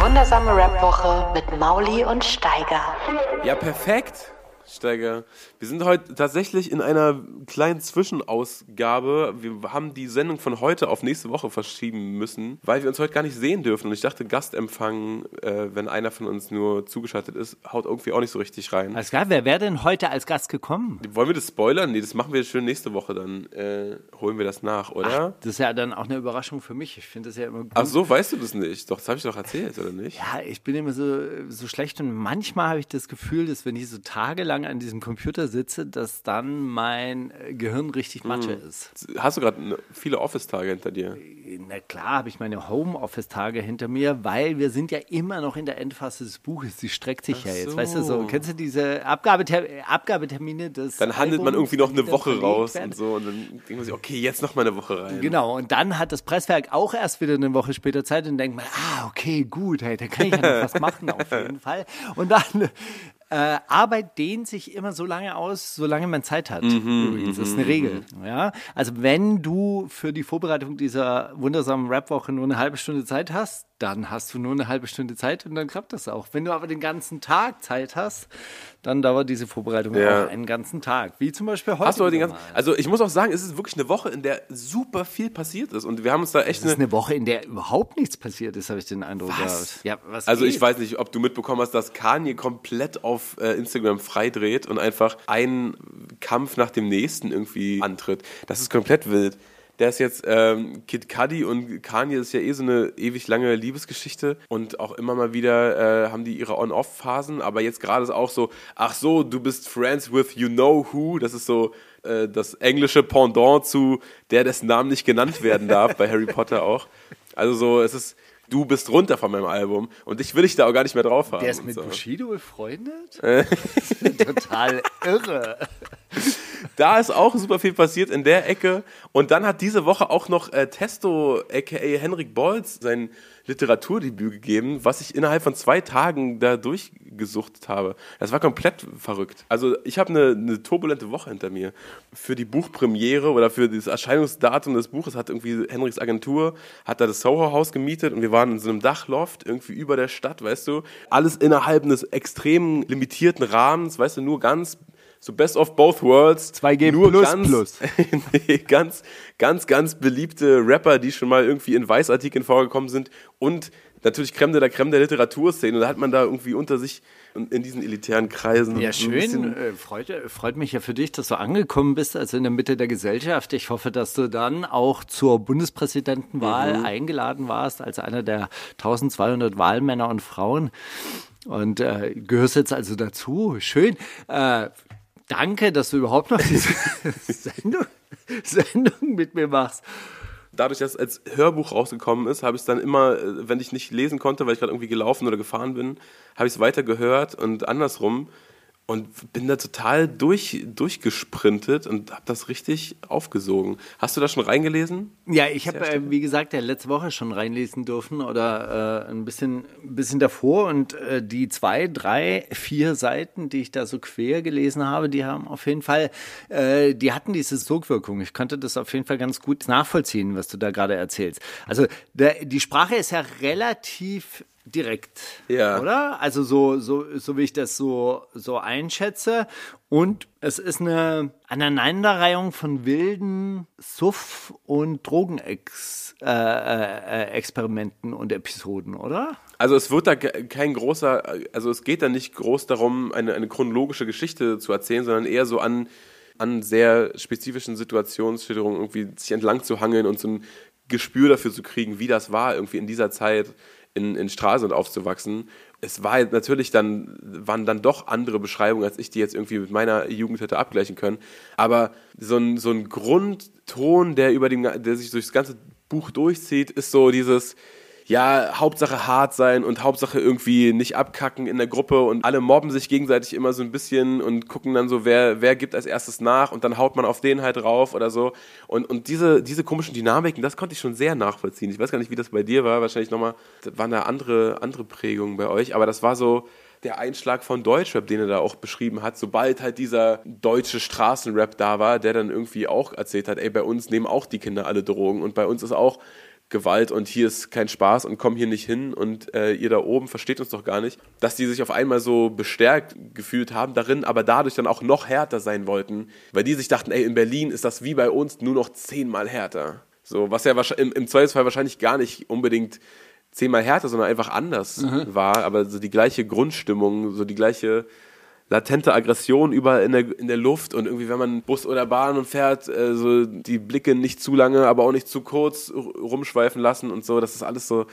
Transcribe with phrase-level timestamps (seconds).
[0.00, 2.96] Wundersame Rap-Woche mit Mauli und Steiger.
[3.44, 4.32] Ja, perfekt.
[4.70, 5.24] Steiger.
[5.58, 9.34] Wir sind heute tatsächlich in einer kleinen Zwischenausgabe.
[9.40, 13.12] Wir haben die Sendung von heute auf nächste Woche verschieben müssen, weil wir uns heute
[13.12, 13.88] gar nicht sehen dürfen.
[13.88, 18.20] Und ich dachte, Gastempfang, äh, wenn einer von uns nur zugeschaltet ist, haut irgendwie auch
[18.20, 18.94] nicht so richtig rein.
[18.94, 21.00] Alles klar, wer wäre denn heute als Gast gekommen?
[21.12, 21.92] Wollen wir das spoilern?
[21.92, 23.46] Nee, das machen wir schön nächste Woche dann.
[23.52, 25.34] Äh, holen wir das nach, oder?
[25.40, 26.96] Das ist ja dann auch eine Überraschung für mich.
[26.98, 27.72] Ich finde das ja immer gut.
[27.74, 28.90] Ach so, weißt du das nicht?
[28.90, 30.18] Doch, das habe ich doch erzählt, oder nicht?
[30.18, 33.76] Ja, ich bin immer so, so schlecht und manchmal habe ich das Gefühl, dass wenn
[33.76, 38.90] ich so tagelang an diesem Computer sitze, dass dann mein äh, Gehirn richtig Matsche ist.
[39.18, 41.16] Hast du gerade viele Office-Tage hinter dir?
[41.68, 45.66] Na klar, habe ich meine Homeoffice-Tage hinter mir, weil wir sind ja immer noch in
[45.66, 46.76] der Endphase des Buches.
[46.76, 47.70] Die streckt sich Ach ja jetzt.
[47.70, 47.76] so.
[47.76, 51.90] Weißt du so, kennst du diese Abgabeter Abgabetermine des Dann handelt man Albums, irgendwie noch
[51.90, 52.90] eine Woche raus werden?
[52.90, 55.20] und so und dann denkt man sich, okay, jetzt noch mal eine Woche rein.
[55.20, 58.56] Genau, und dann hat das Presswerk auch erst wieder eine Woche später Zeit und denkt
[58.56, 61.84] man, ah, okay, gut, hey, da kann ich ja noch was machen auf jeden Fall.
[62.16, 62.70] Und dann
[63.30, 66.64] äh, Arbeit dehnt sich immer so lange aus, solange man Zeit hat.
[66.64, 68.04] Übrigens, das ist eine Regel.
[68.24, 68.52] Ja?
[68.74, 73.66] Also wenn du für die Vorbereitung dieser wundersamen Rap-Woche nur eine halbe Stunde Zeit hast,
[73.80, 76.28] dann hast du nur eine halbe Stunde Zeit und dann klappt das auch.
[76.32, 78.28] Wenn du aber den ganzen Tag Zeit hast,
[78.82, 80.26] dann dauert diese Vorbereitung Ja.
[80.26, 81.14] auch einen ganzen Tag.
[81.18, 81.86] Wie zum Beispiel heute.
[81.86, 84.10] Hast du heute den ganzen, also ich muss auch sagen, es ist wirklich eine Woche,
[84.10, 86.84] in der super viel passiert ist und wir haben uns da echt Das ist eine,
[86.84, 89.38] eine Woche, in der überhaupt nichts passiert ist, habe ich den Eindruck Was?
[89.38, 89.80] gehabt.
[89.84, 90.60] Ja, was also ich geht?
[90.62, 95.16] weiß nicht, ob du mitbekommen hast, dass Kanye komplett auf äh, Instagram freidreht und einfach
[95.26, 95.74] einen
[96.20, 98.22] Kampf nach dem nächsten irgendwie antritt.
[98.46, 99.38] Das ist komplett wild.
[99.80, 103.54] Der ist jetzt ähm, Kid Cudi und Kanye ist ja eh so eine ewig lange
[103.54, 108.10] Liebesgeschichte und auch immer mal wieder äh, haben die ihre On-Off-Phasen, aber jetzt gerade ist
[108.10, 112.28] auch so, ach so, du bist friends with you know who, das ist so äh,
[112.28, 116.86] das englische Pendant zu der, dessen Namen nicht genannt werden darf, bei Harry Potter auch.
[117.34, 118.16] Also so, es ist,
[118.50, 121.04] du bist runter von meinem Album und dich will ich da auch gar nicht mehr
[121.04, 121.40] drauf haben.
[121.40, 121.82] Der ist mit so.
[121.84, 123.18] Bushido befreundet?
[124.18, 125.56] Total irre.
[126.76, 128.82] Da ist auch super viel passiert in der Ecke.
[129.12, 133.10] Und dann hat diese Woche auch noch äh, Testo, aka Henrik Bolz, sein
[133.46, 137.96] Literaturdebüt gegeben, was ich innerhalb von zwei Tagen da durchgesuchtet habe.
[138.18, 139.44] Das war komplett verrückt.
[139.48, 141.72] Also ich habe eine, eine turbulente Woche hinter mir.
[142.12, 146.54] Für die Buchpremiere oder für das Erscheinungsdatum des Buches hat irgendwie Henriks Agentur,
[146.84, 150.08] hat da das Soho-Haus gemietet und wir waren in so einem Dachloft irgendwie über der
[150.08, 150.82] Stadt, weißt du.
[151.10, 154.78] Alles innerhalb eines extrem limitierten Rahmens, weißt du, nur ganz
[155.20, 156.52] so best of both worlds.
[156.54, 157.78] 2G nur plus ganz, plus.
[158.48, 159.02] nee, ganz,
[159.38, 163.70] ganz, ganz beliebte Rapper, die schon mal irgendwie in Weißartikeln vorgekommen sind und
[164.02, 165.78] natürlich Creme de la Creme der Literaturszene.
[165.78, 167.02] Da hat man da irgendwie unter sich
[167.50, 168.80] in diesen elitären Kreisen.
[168.80, 169.54] Ja, schön.
[169.54, 172.76] Äh, freut, freut mich ja für dich, dass du angekommen bist, also in der Mitte
[172.76, 173.52] der Gesellschaft.
[173.52, 176.84] Ich hoffe, dass du dann auch zur Bundespräsidentenwahl Mhm.
[176.86, 178.48] eingeladen warst, als einer der
[178.78, 180.70] 1200 Wahlmänner und Frauen.
[181.46, 183.56] Und äh, gehörst jetzt also dazu.
[183.60, 183.96] Schön.
[184.26, 184.70] Äh,
[185.30, 186.72] danke, dass du überhaupt noch diese
[187.28, 187.86] Sendung,
[188.42, 189.82] Sendung mit mir machst.
[190.52, 193.72] dadurch, dass es als Hörbuch rausgekommen ist, habe ich es dann immer, äh, wenn ich
[193.72, 195.98] nicht lesen konnte, weil ich gerade irgendwie gelaufen oder gefahren bin,
[196.36, 198.28] habe ich es weiter gehört und andersrum
[198.90, 203.76] und bin da total durch, durchgesprintet und habe das richtig aufgesogen.
[204.00, 205.12] Hast du da schon reingelesen?
[205.28, 209.24] Ja, ich habe, äh, wie gesagt, ja letzte Woche schon reinlesen dürfen oder äh, ein
[209.24, 214.00] bisschen, ein bisschen davor und äh, die zwei, drei, vier Seiten, die ich da so
[214.00, 216.10] quer gelesen habe, die haben auf jeden Fall,
[216.48, 218.20] äh, die hatten diese Sogwirkung.
[218.20, 221.40] Ich konnte das auf jeden Fall ganz gut nachvollziehen, was du da gerade erzählst.
[221.64, 225.80] Also der, die Sprache ist ja relativ direkt, Ja.
[225.80, 226.20] oder?
[226.20, 229.46] Also so, so, so wie ich das so, so einschätze.
[229.88, 238.94] Und es ist eine Aneinanderreihung von wilden Suff- und Drogenexperimenten äh, äh, Experimenten und Episoden,
[238.94, 239.36] oder?
[239.58, 241.22] Also es wird da kein großer,
[241.52, 245.46] also es geht da nicht groß darum, eine, eine chronologische Geschichte zu erzählen, sondern eher
[245.46, 245.88] so an,
[246.38, 250.44] an sehr spezifischen Situationsschilderungen irgendwie sich entlang zu hangeln und so ein
[250.88, 253.54] Gespür dafür zu kriegen, wie das war, irgendwie in dieser Zeit
[253.94, 255.48] in, in Stralsund aufzuwachsen.
[255.80, 259.70] Es war natürlich dann, waren dann doch andere Beschreibungen, als ich die jetzt irgendwie mit
[259.70, 261.18] meiner Jugend hätte abgleichen können.
[261.56, 265.56] Aber so ein, so ein Grundton, der über den, der sich durchs ganze
[265.88, 267.56] Buch durchzieht, ist so dieses,
[268.10, 272.72] ja, Hauptsache hart sein und Hauptsache irgendwie nicht abkacken in der Gruppe und alle mobben
[272.72, 276.20] sich gegenseitig immer so ein bisschen und gucken dann so, wer, wer gibt als erstes
[276.20, 278.32] nach und dann haut man auf den halt drauf oder so.
[278.66, 281.70] Und, und diese, diese komischen Dynamiken, das konnte ich schon sehr nachvollziehen.
[281.70, 282.80] Ich weiß gar nicht, wie das bei dir war.
[282.80, 283.36] Wahrscheinlich nochmal,
[283.76, 286.48] waren da andere, andere Prägungen bei euch, aber das war so,
[286.82, 291.56] der Einschlag von Deutschrap, den er da auch beschrieben hat, sobald halt dieser deutsche Straßenrap
[291.58, 294.66] da war, der dann irgendwie auch erzählt hat, ey, bei uns nehmen auch die Kinder
[294.66, 295.98] alle Drogen und bei uns ist auch
[296.50, 299.78] Gewalt und hier ist kein Spaß und komm hier nicht hin und äh, ihr da
[299.78, 303.72] oben versteht uns doch gar nicht, dass die sich auf einmal so bestärkt gefühlt haben
[303.72, 307.14] darin, aber dadurch dann auch noch härter sein wollten, weil die sich dachten, ey, in
[307.14, 309.84] Berlin ist das wie bei uns nur noch zehnmal härter.
[310.02, 312.80] So, was ja im, im Zweifelsfall wahrscheinlich gar nicht unbedingt
[313.30, 315.14] zehnmal härter, sondern einfach anders mhm.
[315.14, 317.86] war, aber so die gleiche Grundstimmung, so die gleiche
[318.50, 322.24] latente Aggression überall in der, in der Luft und irgendwie, wenn man Bus oder Bahn
[322.24, 326.90] fährt, äh, so die Blicke nicht zu lange, aber auch nicht zu kurz rumschweifen lassen
[326.90, 327.86] und so, das ist alles so,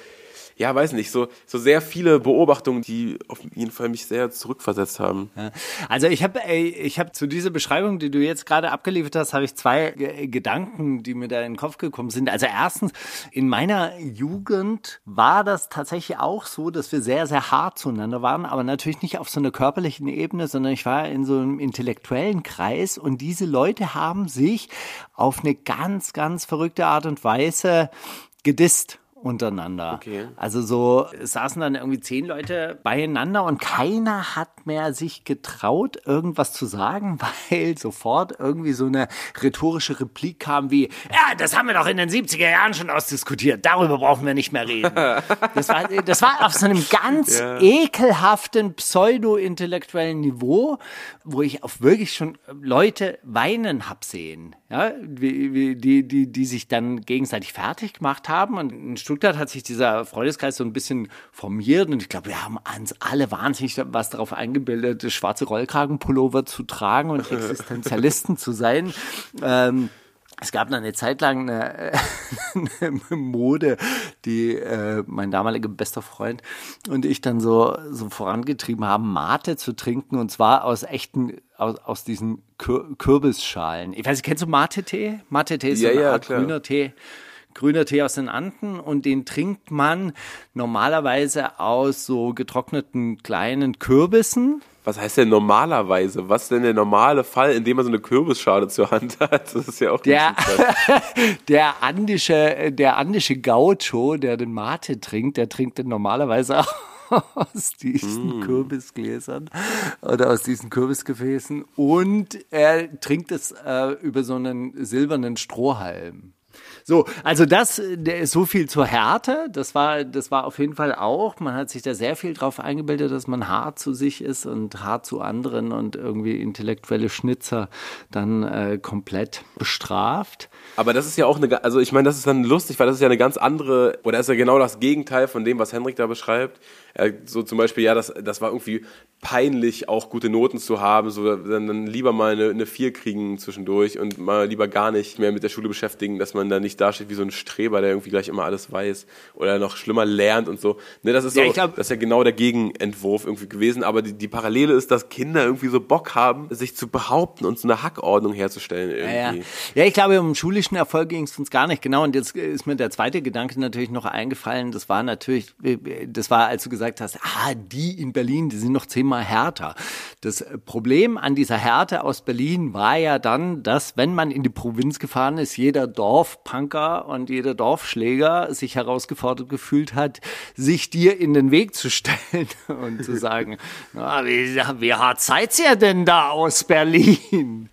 [0.58, 5.00] ja, weiß nicht, so, so sehr viele Beobachtungen, die auf jeden Fall mich sehr zurückversetzt
[5.00, 5.30] haben.
[5.36, 5.52] Ja.
[5.88, 9.46] Also ich habe ich hab zu dieser Beschreibung, die du jetzt gerade abgeliefert hast, habe
[9.46, 12.30] ich zwei G Gedanken, die mir da in den Kopf gekommen sind.
[12.30, 12.92] Also erstens,
[13.32, 18.46] in meiner Jugend war das tatsächlich auch so, dass wir sehr, sehr hart zueinander waren,
[18.46, 22.42] aber natürlich nicht auf so einer körperlichen Ebene, sondern ich war in so einem intellektuellen
[22.42, 24.70] Kreis und diese Leute haben sich
[25.14, 27.92] auf eine ganz, ganz verrückte Art und Weise
[28.44, 29.94] gedisst untereinander.
[29.96, 30.28] Okay.
[30.36, 36.54] Also so saßen dann irgendwie zehn Leute beieinander und keiner hat mehr sich getraut, irgendwas
[36.54, 37.20] zu sagen,
[37.50, 39.08] weil sofort irgendwie so eine
[39.42, 43.66] rhetorische Replik kam wie, ja, das haben wir doch in den 70er Jahren schon ausdiskutiert,
[43.66, 44.92] darüber brauchen wir nicht mehr reden.
[45.54, 47.60] Das war, das war auf so einem ganz ja.
[47.60, 50.78] ekelhaften, pseudo-intellektuellen Niveau,
[51.24, 56.46] wo ich auf wirklich schon Leute weinen hab sehen, ja, wie, wie, die, die, die
[56.46, 60.74] sich dann gegenseitig fertig gemacht haben und in Stuttgart hat sich dieser Freundeskreis so ein
[60.74, 66.46] bisschen formiert und ich glaube, wir haben uns alle wahnsinnig was darauf eingebildet, schwarze Rollkragenpullover
[66.46, 68.94] zu tragen und Existenzialisten zu sein.
[69.42, 69.90] Ähm,
[70.40, 71.92] es gab dann eine Zeit lang eine,
[72.82, 73.78] eine Mode,
[74.26, 76.44] die äh, mein damaliger bester Freund
[76.90, 81.78] und ich dann so, so vorangetrieben haben, Mate zu trinken und zwar aus echten, aus,
[81.80, 83.94] aus diesen Kür Kürbisschalen.
[83.94, 85.22] Ich weiß nicht, kennst du Mate-Tee?
[85.30, 86.40] Mate-Tee ist ja, so eine ja, Art klar.
[86.40, 86.94] grüner Tee
[87.58, 90.14] grüner Tee aus den Anden und den trinkt man
[90.54, 94.62] normalerweise aus so getrockneten kleinen Kürbissen.
[94.84, 96.30] Was heißt denn normalerweise?
[96.30, 99.54] Was ist denn der normale Fall, in dem man so eine Kürbisschale zur Hand hat?
[99.54, 100.36] Das ist ja auch der,
[101.50, 106.60] der andische, der andische Gaucho, der den Mate trinkt, der trinkt den normalerweise
[107.36, 108.42] aus diesen mm.
[108.44, 109.50] Kürbisgläsern
[110.02, 116.34] oder aus diesen Kürbisgefäßen und er trinkt es äh, über so einen silbernen Strohhalm.
[116.90, 117.82] So, also das,
[118.24, 119.50] so viel zur Härte.
[119.52, 121.38] Das war, das war auf jeden Fall auch.
[121.42, 124.82] Man hat sich da sehr viel drauf eingebildet, dass man hart zu sich ist und
[124.82, 127.68] hart zu anderen und irgendwie intellektuelle Schnitzer
[128.10, 130.50] dann äh, komplett bestraft.
[130.78, 132.96] Aber das ist ja auch eine, also ich meine, das ist dann lustig, weil das
[132.96, 135.98] ist ja eine ganz andere, oder ist ja genau das Gegenteil von dem, was Henrik
[135.98, 136.62] da beschreibt.
[136.98, 138.84] Er, so zum Beispiel, ja, das, das war irgendwie
[139.20, 143.40] peinlich, auch gute Noten zu haben, so dann, dann lieber mal eine, eine Vier kriegen
[143.40, 146.80] zwischendurch und mal lieber gar nicht mehr mit der Schule beschäftigen, dass man da nicht
[146.80, 150.48] dasteht wie so ein Streber, der irgendwie gleich immer alles weiß oder noch schlimmer lernt
[150.48, 150.78] und so.
[151.02, 154.04] Ne, das ist so, ja, glaub, das ist ja genau der Gegenentwurf irgendwie gewesen, aber
[154.04, 157.68] die, die Parallele ist, dass Kinder irgendwie so Bock haben, sich zu behaupten und so
[157.68, 159.16] eine Hackordnung herzustellen irgendwie.
[159.16, 159.44] Ja, ja.
[159.74, 162.68] ja ich glaube, um schulischen Erfolg ging es uns gar nicht genau und jetzt ist
[162.68, 165.56] mir der zweite Gedanke natürlich noch eingefallen, das war natürlich,
[166.06, 169.76] das war, als du gesagt hast, ah, die in Berlin, die sind noch zehnmal härter.
[170.22, 174.50] Das Problem an dieser Härte aus Berlin war ja dann, dass wenn man in die
[174.50, 180.22] Provinz gefahren ist, jeder Dorfpunker und jeder Dorfschläger sich herausgefordert gefühlt hat,
[180.56, 183.58] sich dir in den Weg zu stellen und zu sagen,
[183.94, 187.70] na, wie, wie hart seid ihr denn da aus Berlin?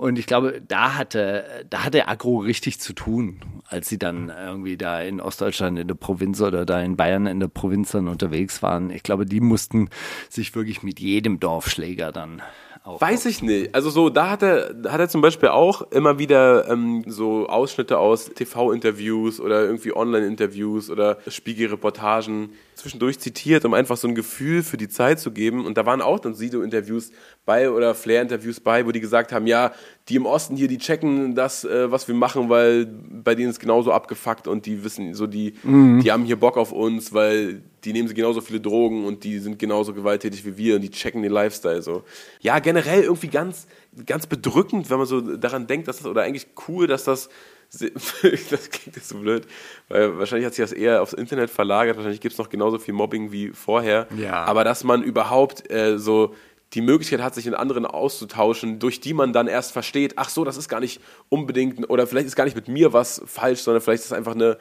[0.00, 4.78] Und ich glaube, da hatte, da hatte Agro richtig zu tun, als sie dann irgendwie
[4.78, 8.62] da in Ostdeutschland in der Provinz oder da in Bayern in der Provinz dann unterwegs
[8.62, 8.88] waren.
[8.88, 9.90] Ich glaube, die mussten
[10.30, 12.40] sich wirklich mit jedem Dorfschläger dann
[12.82, 13.74] auch Weiß ich nicht.
[13.74, 17.98] Also so, da hat er, hat er zum Beispiel auch immer wieder ähm, so Ausschnitte
[17.98, 24.76] aus TV-Interviews oder irgendwie Online-Interviews oder Spiegelreportagen zwischendurch zitiert, um einfach so ein Gefühl für
[24.76, 25.64] die Zeit zu geben.
[25.64, 27.12] Und da waren auch dann Sido-Interviews
[27.46, 29.72] bei oder Flair-Interviews bei, wo die gesagt haben, ja,
[30.08, 33.60] die im Osten hier, die checken das, äh, was wir machen, weil bei denen ist
[33.60, 36.00] genauso abgefuckt und die wissen so, die, mhm.
[36.00, 39.38] die haben hier Bock auf uns, weil die nehmen sie genauso viele Drogen und die
[39.38, 42.02] sind genauso gewalttätig wie wir und die checken den Lifestyle so.
[42.40, 43.66] Ja, generell irgendwie ganz,
[44.06, 47.28] ganz bedrückend, wenn man so daran denkt, dass das, oder eigentlich cool, dass das
[48.50, 49.46] das klingt jetzt so blöd,
[49.88, 52.94] weil wahrscheinlich hat sich das eher aufs Internet verlagert, wahrscheinlich gibt es noch genauso viel
[52.94, 54.08] Mobbing wie vorher.
[54.16, 54.44] Ja.
[54.44, 56.34] Aber dass man überhaupt äh, so
[56.74, 60.44] die Möglichkeit hat, sich in anderen auszutauschen, durch die man dann erst versteht, ach so,
[60.44, 63.82] das ist gar nicht unbedingt, oder vielleicht ist gar nicht mit mir was falsch, sondern
[63.82, 64.56] vielleicht ist es einfach eine,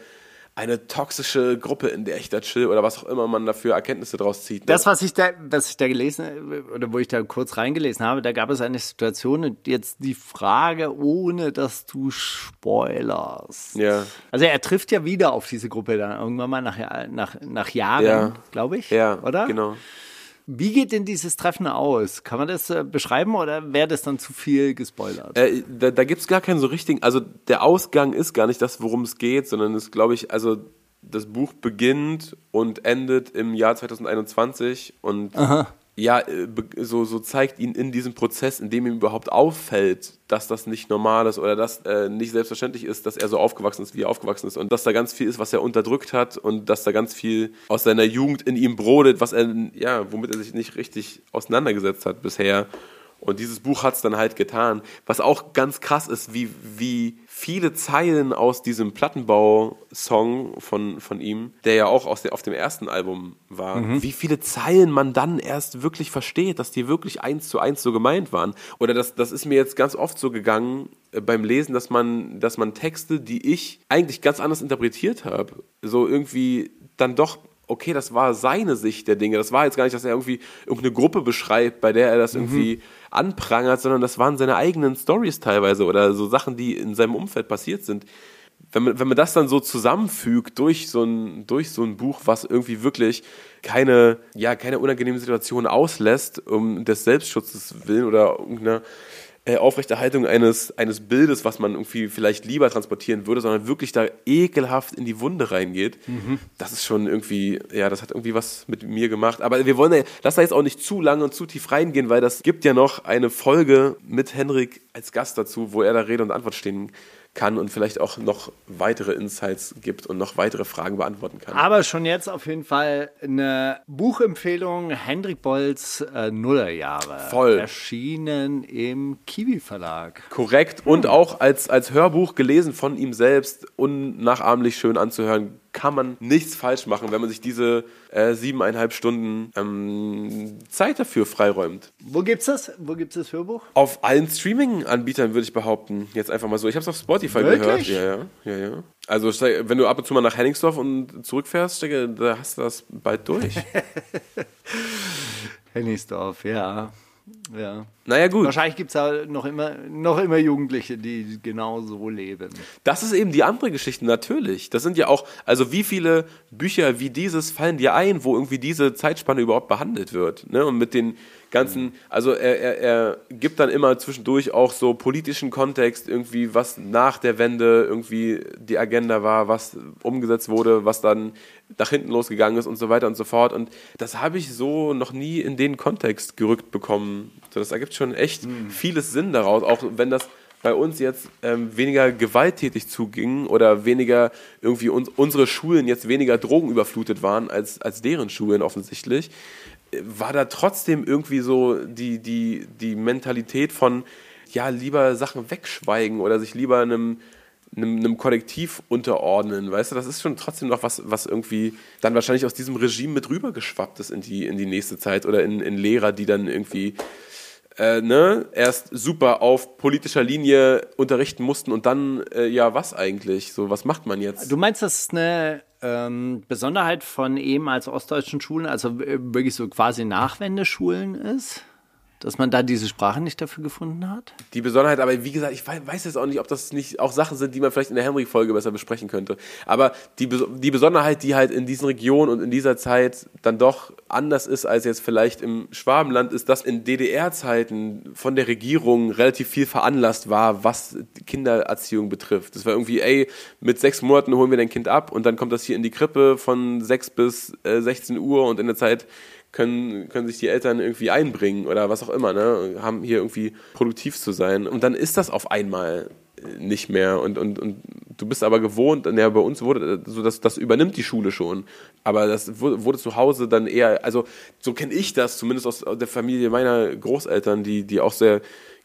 [0.55, 4.17] eine toxische Gruppe, in der ich da chill oder was auch immer man dafür Erkenntnisse
[4.17, 4.63] draus zieht.
[4.63, 4.65] ne?
[4.67, 8.21] Das, was ich da, was ich da gelesen, oder wo ich da kurz reingelesen habe,
[8.21, 13.75] da gab es eine Situation und jetzt die Frage, ohne dass du spoilerst.
[13.75, 14.05] Ja.
[14.31, 16.77] Also er trifft ja wieder auf diese Gruppe dann irgendwann mal nach,
[17.09, 18.33] nach, nach Jahren, Ja.
[18.51, 18.89] glaube ich.
[18.89, 19.47] ja, Oder?
[19.47, 19.75] genau.
[20.51, 22.23] Wie geht denn dieses Treffen aus?
[22.23, 25.37] Kann man das äh, beschreiben oder wäre das dann zu viel gespoilert?
[25.37, 28.59] Äh, da da gibt es gar keinen so richtigen, also der Ausgang ist gar nicht
[28.59, 30.57] das, worum es geht, sondern es glaube ich, also
[31.03, 35.35] das Buch beginnt und endet im Jahr 2021 und
[35.99, 40.47] ja, äh, so, so zeigt ihn in diesem Prozess, in dem ihm überhaupt auffällt, dass
[40.47, 43.95] das nicht normal ist oder dass äh, nicht selbstverständlich ist, dass er so aufgewachsen ist,
[43.95, 46.69] wie er aufgewachsen ist und dass da ganz viel ist, was er unterdrückt hat und
[46.69, 50.41] dass da ganz viel aus seiner Jugend in ihm brodet, was er, ja, womit er
[50.41, 52.67] sich nicht richtig auseinandergesetzt hat bisher.
[53.19, 54.81] Und dieses Buch hat es dann halt getan.
[55.05, 61.53] Was auch ganz krass ist, wie, wie viele Zeilen aus diesem Plattenbau-Song von, von ihm,
[61.63, 65.39] der ja auch aus der, auf dem ersten Album war, wie viele Zeilen man dann
[65.39, 68.55] erst wirklich versteht, dass die wirklich eins zu eins so gemeint waren.
[68.79, 72.39] Oder das, das ist mir jetzt ganz oft so gegangen äh, beim Lesen, dass man,
[72.39, 77.37] dass man Texte, die ich eigentlich ganz anders interpretiert habe, so irgendwie dann doch
[77.69, 79.37] okay, das war seine Sicht der Dinge.
[79.37, 82.33] Das war jetzt gar nicht, dass er irgendwie irgendeine Gruppe beschreibt, bei der er das
[82.33, 87.15] irgendwie anprangert, sondern das waren seine eigenen Stories teilweise oder so Sachen, die in seinem
[87.15, 88.05] Umfeld passiert sind.
[88.71, 92.21] Wenn man, wenn man das dann so zusammenfügt durch so, ein, durch so ein Buch,
[92.25, 93.23] was irgendwie wirklich
[93.63, 98.81] keine, ja, keine unangenehmen Situationen auslässt, um des Selbstschutzes willen oder irgendeiner
[99.57, 104.95] Aufrechterhaltung eines, eines Bildes, was man irgendwie vielleicht lieber transportieren würde, sondern wirklich da ekelhaft
[104.95, 105.97] in die Wunde reingeht.
[106.57, 109.41] Das ist schon irgendwie, ja, das hat irgendwie was mit mir gemacht.
[109.41, 112.09] Aber wir wollen ja, lass da jetzt auch nicht zu lange und zu tief reingehen,
[112.09, 116.01] weil das gibt ja noch eine Folge mit Henrik als Gast dazu, wo er da
[116.01, 116.91] Rede und Antwort stehen
[117.33, 121.55] kann und vielleicht auch noch weitere Insights gibt und noch weitere Fragen beantworten kann.
[121.55, 127.19] Aber schon jetzt auf jeden Fall eine Buchempfehlung, Hendrik Bolz äh, Nullerjahre.
[127.29, 127.59] Voll.
[127.59, 130.23] Erschienen im Kiwi Verlag.
[130.29, 136.17] Korrekt und auch als, als Hörbuch gelesen von ihm selbst, unnachahmlich schön anzuhören, kann man
[136.19, 141.91] nichts falsch machen, wenn man sich diese äh, siebeneinhalb Stunden ähm, Zeit dafür freiräumt.
[142.03, 142.71] Wo gibt's das?
[142.77, 143.63] Wo gibt's das Hörbuch?
[143.73, 146.67] Auf allen Streaming-Anbietern würde ich behaupten, jetzt einfach mal so.
[146.67, 147.87] Ich habe es auf Spotify Wirklich?
[147.87, 148.27] gehört.
[148.45, 148.83] Ja, ja, ja, ja.
[149.07, 152.85] Also wenn du ab und zu mal nach Henningsdorf und zurückfährst, da hast du das
[152.89, 153.55] bald durch.
[155.73, 156.91] Hennigsdorf, ja.
[157.57, 157.85] Ja.
[158.05, 158.45] naja gut.
[158.45, 162.49] Wahrscheinlich gibt es da noch immer, noch immer Jugendliche, die genau so leben.
[162.83, 164.69] Das ist eben die andere Geschichte, natürlich.
[164.69, 168.59] Das sind ja auch, also wie viele Bücher wie dieses fallen dir ein, wo irgendwie
[168.59, 170.51] diese Zeitspanne überhaupt behandelt wird.
[170.51, 170.65] Ne?
[170.65, 171.17] Und mit den
[171.51, 176.77] ganzen, also er, er, er gibt dann immer zwischendurch auch so politischen Kontext, irgendwie, was
[176.77, 181.33] nach der Wende irgendwie die Agenda war, was umgesetzt wurde, was dann
[181.77, 183.53] nach hinten losgegangen ist und so weiter und so fort.
[183.53, 187.31] Und das habe ich so noch nie in den Kontext gerückt bekommen.
[187.53, 190.29] So, das ergibt schon echt vieles Sinn daraus, auch wenn das
[190.61, 196.37] bei uns jetzt ähm, weniger gewalttätig zuging oder weniger irgendwie uns, unsere Schulen jetzt weniger
[196.37, 199.31] drogenüberflutet waren als, als deren Schulen offensichtlich,
[200.01, 204.03] war da trotzdem irgendwie so die, die, die Mentalität von,
[204.51, 207.17] ja, lieber Sachen wegschweigen oder sich lieber einem,
[207.75, 212.15] einem, einem Kollektiv unterordnen, weißt du, das ist schon trotzdem noch was, was irgendwie dann
[212.15, 215.59] wahrscheinlich aus diesem Regime mit rübergeschwappt ist in die, in die nächste Zeit oder in,
[215.59, 216.95] in Lehrer, die dann irgendwie
[217.79, 223.53] äh, ne, erst super auf politischer Linie unterrichten mussten und dann, äh, ja, was eigentlich?
[223.53, 224.51] So, was macht man jetzt?
[224.51, 230.03] Du meinst, das ist eine ähm, Besonderheit von ehemals ostdeutschen Schulen, also wirklich so quasi
[230.03, 231.63] Nachwendeschulen ist?
[232.21, 234.33] Dass man da diese Sprache nicht dafür gefunden hat?
[234.53, 237.13] Die Besonderheit, aber wie gesagt, ich wei- weiß jetzt auch nicht, ob das nicht auch
[237.13, 239.37] Sachen sind, die man vielleicht in der Henrik-Folge besser besprechen könnte.
[239.65, 243.93] Aber die, die Besonderheit, die halt in diesen Regionen und in dieser Zeit dann doch
[244.09, 249.47] anders ist als jetzt vielleicht im Schwabenland, ist, dass in DDR-Zeiten von der Regierung relativ
[249.47, 252.55] viel veranlasst war, was Kindererziehung betrifft.
[252.55, 253.29] Das war irgendwie, ey,
[253.61, 255.91] mit sechs Monaten holen wir dein Kind ab und dann kommt das hier in die
[255.91, 259.05] Krippe von sechs bis äh, 16 Uhr und in der Zeit
[259.51, 262.75] können, können sich die Eltern irgendwie einbringen oder was auch immer, ne?
[262.81, 264.67] haben hier irgendwie produktiv zu sein.
[264.67, 266.09] Und dann ist das auf einmal
[266.57, 267.19] nicht mehr.
[267.21, 267.81] Und, und, und
[268.17, 271.65] du bist aber gewohnt, ja, bei uns wurde, so das, das übernimmt die Schule schon.
[272.03, 274.25] Aber das wurde, wurde zu Hause dann eher, also
[274.59, 278.41] so kenne ich das, zumindest aus der Familie meiner Großeltern, die, die auch sehr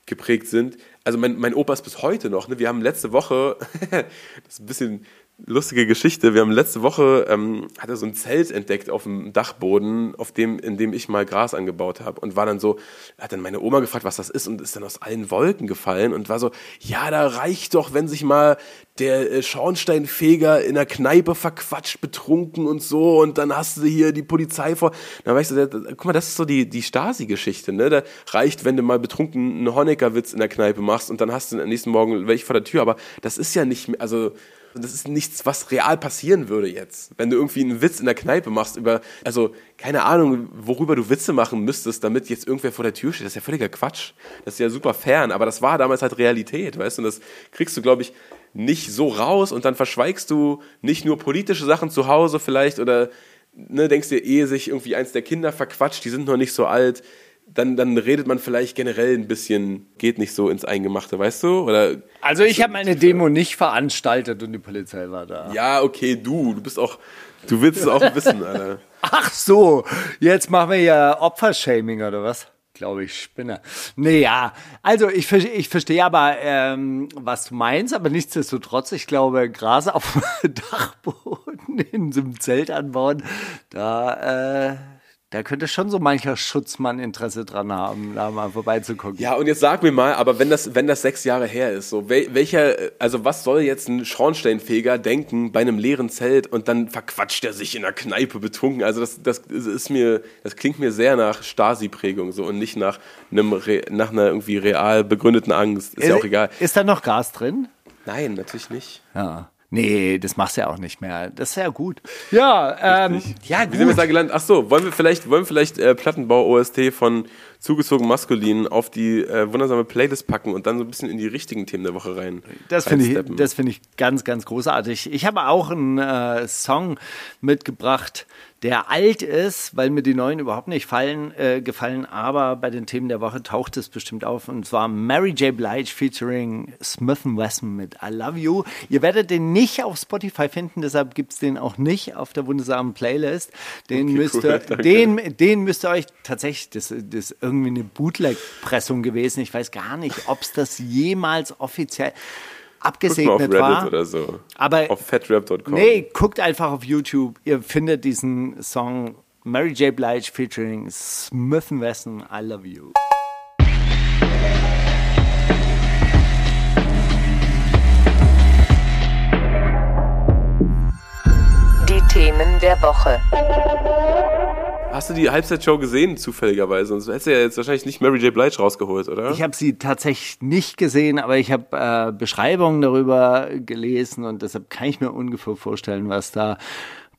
[0.06, 0.76] geprägt sind.
[1.02, 2.58] also mein, mein Opa ist bis heute noch, ne?
[2.58, 3.56] wir haben letzte Woche,
[3.90, 4.04] das
[4.48, 5.06] ist ein bisschen
[5.46, 9.32] lustige Geschichte, wir haben letzte Woche, ähm, hat er so ein Zelt entdeckt auf dem
[9.32, 12.78] Dachboden, auf dem, in dem ich mal Gras angebaut habe und war dann so,
[13.18, 16.12] hat dann meine Oma gefragt, was das ist und ist dann aus allen Wolken gefallen
[16.12, 18.56] und war so, ja, da reicht doch, wenn sich mal
[18.98, 24.12] der äh, Schornsteinfeger in der Kneipe verquatscht, betrunken und so und dann hast du hier
[24.12, 24.92] die Polizei vor.
[25.24, 27.90] Dann weißt du, guck mal, das ist so die, die Stasi-Geschichte, ne?
[27.90, 31.52] Da reicht, wenn du mal betrunken einen Honeckerwitz in der Kneipe machst und dann hast
[31.52, 34.32] du am nächsten Morgen welche vor der Tür, aber das ist ja nicht, mehr, also
[34.74, 37.12] das ist nichts, was real passieren würde jetzt.
[37.16, 41.08] Wenn du irgendwie einen Witz in der Kneipe machst über, also keine Ahnung, worüber du
[41.08, 44.12] Witze machen müsstest, damit jetzt irgendwer vor der Tür steht, das ist ja völliger Quatsch.
[44.44, 47.20] Das ist ja super fern, aber das war damals halt Realität, weißt du, und das
[47.52, 48.12] kriegst du, glaube ich,
[48.52, 53.10] nicht so raus und dann verschweigst du nicht nur politische Sachen zu Hause vielleicht oder
[53.52, 56.66] ne, denkst dir, ehe sich irgendwie eins der Kinder verquatscht, die sind noch nicht so
[56.66, 57.02] alt,
[57.46, 61.60] dann, dann redet man vielleicht generell ein bisschen, geht nicht so ins Eingemachte, weißt du?
[61.60, 65.52] Oder Also ich habe meine Demo nicht veranstaltet und die Polizei war da.
[65.52, 66.98] ja, okay, du, du bist auch,
[67.46, 68.78] du willst es auch wissen, Alter.
[69.02, 69.84] Ach so,
[70.20, 72.48] jetzt machen wir ja Opfershaming oder was?
[72.72, 73.60] Glaube ich, Spinner.
[73.94, 74.52] Nee, ja.
[74.82, 80.18] Also ich, ich verstehe aber, ähm, was du meinst, aber nichtsdestotrotz, ich glaube, Gras auf
[80.42, 83.22] dem Dachboden in so einem Zelt anbauen,
[83.70, 84.76] da, äh,
[85.34, 89.18] da könnte schon so mancher Schutzmann Interesse dran haben, da mal vorbeizugucken.
[89.18, 91.90] Ja, und jetzt sag mir mal, aber wenn das, wenn das sechs Jahre her ist,
[91.90, 96.68] so wel, welcher, also was soll jetzt ein Schornsteinfeger denken bei einem leeren Zelt und
[96.68, 98.84] dann verquatscht er sich in der Kneipe betrunken?
[98.84, 103.00] Also das, das ist mir, das klingt mir sehr nach Stasi-Prägung so und nicht nach
[103.32, 103.60] einem,
[103.90, 105.94] nach einer irgendwie real begründeten Angst.
[105.94, 106.48] Ist ja auch egal.
[106.60, 107.66] Ist da noch Gas drin?
[108.06, 109.02] Nein, natürlich nicht.
[109.16, 109.50] Ja.
[109.74, 111.30] Nee, das machst du ja auch nicht mehr.
[111.30, 112.00] Das ist ja gut.
[112.30, 113.98] Ja, ähm, ja, Wie sind wir gut.
[113.98, 114.32] da gelandet?
[114.36, 117.26] Ach so, wollen wir vielleicht, wollen wir vielleicht äh, Plattenbau-OST von
[117.64, 121.26] zugezogen maskulin auf die äh, wundersame Playlist packen und dann so ein bisschen in die
[121.26, 122.42] richtigen Themen der Woche rein.
[122.68, 125.10] Das finde ich, das finde ich ganz, ganz großartig.
[125.10, 126.98] Ich habe auch einen äh, Song
[127.40, 128.26] mitgebracht,
[128.64, 132.86] der alt ist, weil mir die neuen überhaupt nicht fallen, äh, gefallen, aber bei den
[132.86, 135.54] Themen der Woche taucht es bestimmt auf und zwar Mary J.
[135.54, 138.62] Blige featuring Smith Wesson mit I Love You.
[138.88, 142.46] Ihr werdet den nicht auf Spotify finden, deshalb gibt es den auch nicht auf der
[142.46, 143.52] wundersamen Playlist.
[143.90, 147.84] Den, Okay, müsst ihr, den, den müsst ihr euch tatsächlich, das, das ist irgendwie eine
[147.84, 149.40] Bootleg-Pressung gewesen.
[149.40, 153.86] Ich weiß gar nicht, ob es das jemals offiziell Guck mal auf abgesegnet Reddit war.
[153.86, 154.40] oder so.
[154.56, 155.72] Aber auf fatrap.com.
[155.72, 157.40] nee, guckt einfach auf YouTube.
[157.44, 159.94] Ihr findet diesen Song Mary J.
[159.94, 162.92] Blige featuring Smith Wesson, I Love You.
[171.88, 173.20] Die Themen der Woche.
[174.94, 176.90] Hast du die Halbzeitshow gesehen, zufälligerweise?
[176.90, 178.32] Sonst hättest du ja jetzt wahrscheinlich nicht Mary J.
[178.32, 179.32] Blige rausgeholt, oder?
[179.32, 184.70] Ich habe sie tatsächlich nicht gesehen, aber ich habe äh, Beschreibungen darüber gelesen und deshalb
[184.70, 186.58] kann ich mir ungefähr vorstellen, was da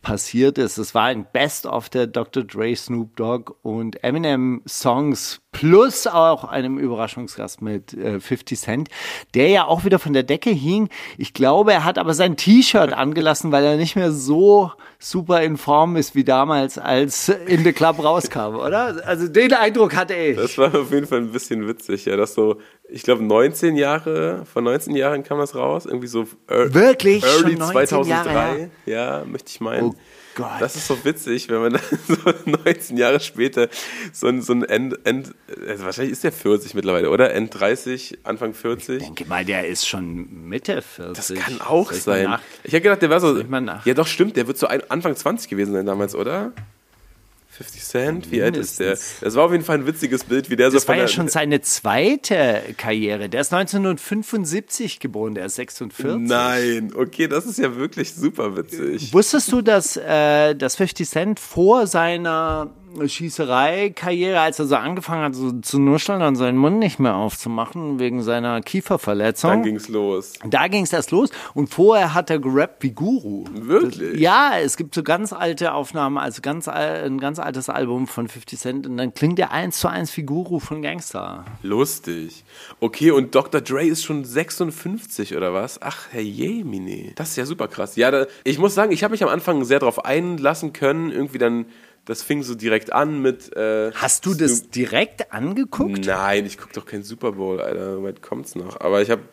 [0.01, 0.77] passiert ist.
[0.77, 2.43] Es war ein Best-of der Dr.
[2.43, 8.89] Dre, Snoop Dogg und Eminem Songs plus auch einem Überraschungsgast mit äh, 50 Cent,
[9.33, 10.89] der ja auch wieder von der Decke hing.
[11.17, 15.57] Ich glaube, er hat aber sein T-Shirt angelassen, weil er nicht mehr so super in
[15.57, 18.95] Form ist wie damals, als In the Club rauskam, oder?
[19.05, 20.35] Also den Eindruck hatte ich.
[20.37, 22.57] Das war auf jeden Fall ein bisschen witzig, ja, dass so,
[22.89, 27.23] ich glaube 19 Jahre, vor 19 Jahren kam das raus, irgendwie so ear- Wirklich?
[27.23, 28.69] early Schon 19 2003, Jahre her?
[28.85, 29.89] ja, möchte ich meinen.
[29.91, 29.95] Oh
[30.35, 30.59] Gott.
[30.59, 33.69] Das ist so witzig, wenn man so 19 Jahre später
[34.13, 35.33] so ein, so ein End, End,
[35.67, 37.33] also wahrscheinlich ist der 40 mittlerweile, oder?
[37.33, 38.97] End 30, Anfang 40.
[38.97, 41.15] Ich denke mal, der ist schon Mitte 40.
[41.15, 42.23] Das kann auch Soll ich sein.
[42.25, 43.37] nach- Ich hätte gedacht, der war so.
[43.39, 43.45] ich
[43.85, 44.35] Ja, doch, stimmt.
[44.35, 46.51] Der wird so ein, Anfang 20 gewesen sein damals, oder?
[47.55, 48.31] 50 Cent?
[48.31, 48.97] Wie alt ist der?
[49.21, 51.29] Das war auf jeden Fall ein witziges Bild, wie der so Das war ja schon
[51.29, 53.29] seine zweite Karriere.
[53.29, 56.17] Der ist 1975 geboren, der ist 46.
[56.19, 59.13] Nein, okay, das ist ja wirklich super witzig.
[59.13, 62.73] Wusstest du, dass, äh, dass 50 Cent vor seiner
[63.07, 67.99] Schießerei-Karriere, als er so angefangen hat, so zu nuscheln und seinen Mund nicht mehr aufzumachen,
[67.99, 69.51] wegen seiner Kieferverletzung?
[69.51, 70.33] Dann ging's los.
[70.47, 73.45] Da ging es erst los und vorher hat er gerappt wie Guru.
[73.51, 74.19] Wirklich?
[74.19, 78.59] Ja, es gibt so ganz alte Aufnahmen, also ganz ein ganz altes Album von 50
[78.59, 81.45] Cent und dann klingt der eins zu eins wie Guru von Gangster.
[81.61, 82.43] Lustig.
[82.79, 83.61] Okay, und Dr.
[83.61, 85.81] Dre ist schon 56 oder was?
[85.81, 87.13] Ach, Herr Jemine.
[87.15, 87.95] Das ist ja super krass.
[87.95, 91.11] Ja, da, ich muss sagen, ich habe mich am Anfang sehr darauf einlassen können.
[91.11, 91.65] Irgendwie dann,
[92.05, 93.55] das fing so direkt an mit.
[93.55, 96.05] Äh, Hast du das Snoop- direkt angeguckt?
[96.05, 98.01] Nein, ich gucke doch keinen Super Bowl, Alter.
[98.03, 98.79] Weit kommt's noch?
[98.79, 99.23] Aber ich habe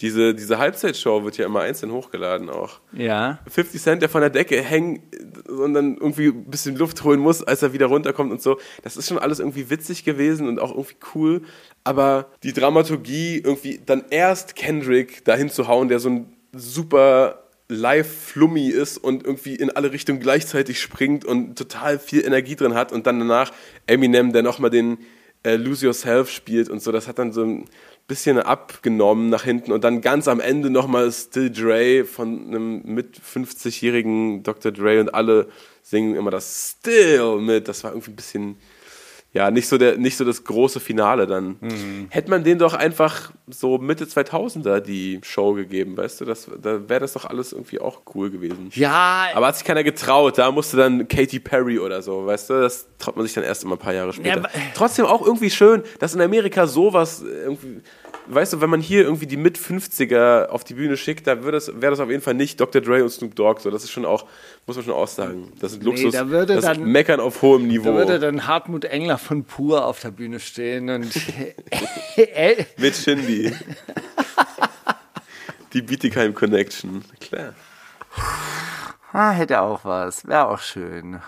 [0.00, 2.80] diese, diese Halbzeitshow wird ja immer einzeln hochgeladen auch.
[2.92, 3.38] Ja.
[3.48, 5.00] 50 Cent, der von der Decke hängt,
[5.48, 8.58] und dann irgendwie ein bisschen Luft holen muss, als er wieder runterkommt und so.
[8.82, 11.42] Das ist schon alles irgendwie witzig gewesen und auch irgendwie cool.
[11.82, 18.68] Aber die Dramaturgie, irgendwie dann erst Kendrick dahin zu hauen, der so ein super live-flummi
[18.68, 23.06] ist und irgendwie in alle Richtungen gleichzeitig springt und total viel Energie drin hat und
[23.06, 23.52] dann danach
[23.86, 24.98] Eminem, der nochmal den
[25.42, 27.64] äh, Lose Yourself spielt und so, das hat dann so ein
[28.08, 33.18] bisschen abgenommen nach hinten und dann ganz am Ende nochmal Still Dre von einem mit
[33.18, 34.70] 50-jährigen Dr.
[34.70, 35.48] Dre und alle
[35.82, 37.66] singen immer das Still mit.
[37.66, 38.56] Das war irgendwie ein bisschen
[39.36, 41.56] ja, nicht so, der, nicht so das große Finale dann.
[41.60, 42.06] Mhm.
[42.08, 46.88] Hätte man denen doch einfach so Mitte 2000er die Show gegeben, weißt du, das, da
[46.88, 48.70] wäre das doch alles irgendwie auch cool gewesen.
[48.72, 49.26] Ja.
[49.34, 52.86] Aber hat sich keiner getraut, da musste dann Katy Perry oder so, weißt du, das
[52.98, 54.40] traut man sich dann erst immer ein paar Jahre später.
[54.40, 57.82] Ja, Trotzdem auch irgendwie schön, dass in Amerika sowas irgendwie
[58.28, 61.70] weißt du, wenn man hier irgendwie die Mit-50er auf die Bühne schickt, da wäre das,
[61.80, 62.80] wär das auf jeden Fall nicht Dr.
[62.80, 63.60] Dre und Snoop Dogg.
[63.60, 64.26] So, das ist schon auch,
[64.66, 65.52] muss man schon auch sagen.
[65.60, 66.12] Das sind Luxus.
[66.12, 67.90] Nee, da würde das dann, Meckern auf hohem Niveau.
[67.90, 71.14] Da würde dann Hartmut Engler von Pur auf der Bühne stehen und.
[72.76, 73.52] Mit Shindy.
[75.72, 77.04] die Bietigheim Connection.
[77.20, 77.54] Klar.
[79.12, 80.26] Ah, hätte auch was.
[80.26, 81.20] Wäre auch schön.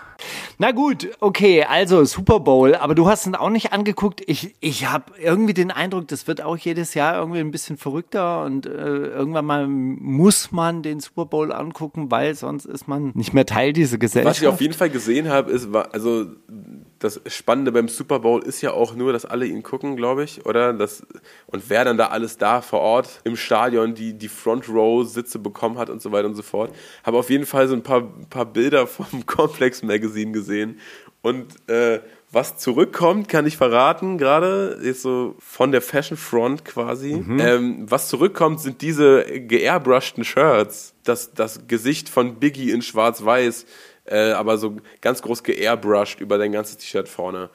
[0.61, 4.21] Na gut, okay, also Super Bowl, aber du hast ihn auch nicht angeguckt.
[4.27, 8.43] Ich, ich habe irgendwie den Eindruck, das wird auch jedes Jahr irgendwie ein bisschen verrückter
[8.43, 13.33] und äh, irgendwann mal muss man den Super Bowl angucken, weil sonst ist man nicht
[13.33, 14.35] mehr Teil dieser Gesellschaft.
[14.35, 16.25] Was ich auf jeden Fall gesehen habe, ist, also
[16.99, 20.45] das Spannende beim Super Bowl ist ja auch nur, dass alle ihn gucken, glaube ich,
[20.45, 20.73] oder?
[20.73, 21.05] Das,
[21.47, 25.39] und wer dann da alles da vor Ort im Stadion die, die Front Row Sitze
[25.39, 26.75] bekommen hat und so weiter und so fort.
[27.03, 30.79] Habe auf jeden Fall so ein paar, paar Bilder vom Complex Magazine gesehen
[31.21, 31.99] und äh,
[32.31, 37.15] was zurückkommt, kann ich verraten, gerade ist so von der Fashion Front quasi.
[37.15, 37.39] Mhm.
[37.39, 40.93] Ähm, was zurückkommt, sind diese geairbrushten Shirts.
[41.03, 43.65] Das, das Gesicht von Biggie in schwarz-weiß
[44.09, 47.49] äh, aber so ganz groß geairbrushed über dein ganzes T-Shirt vorne.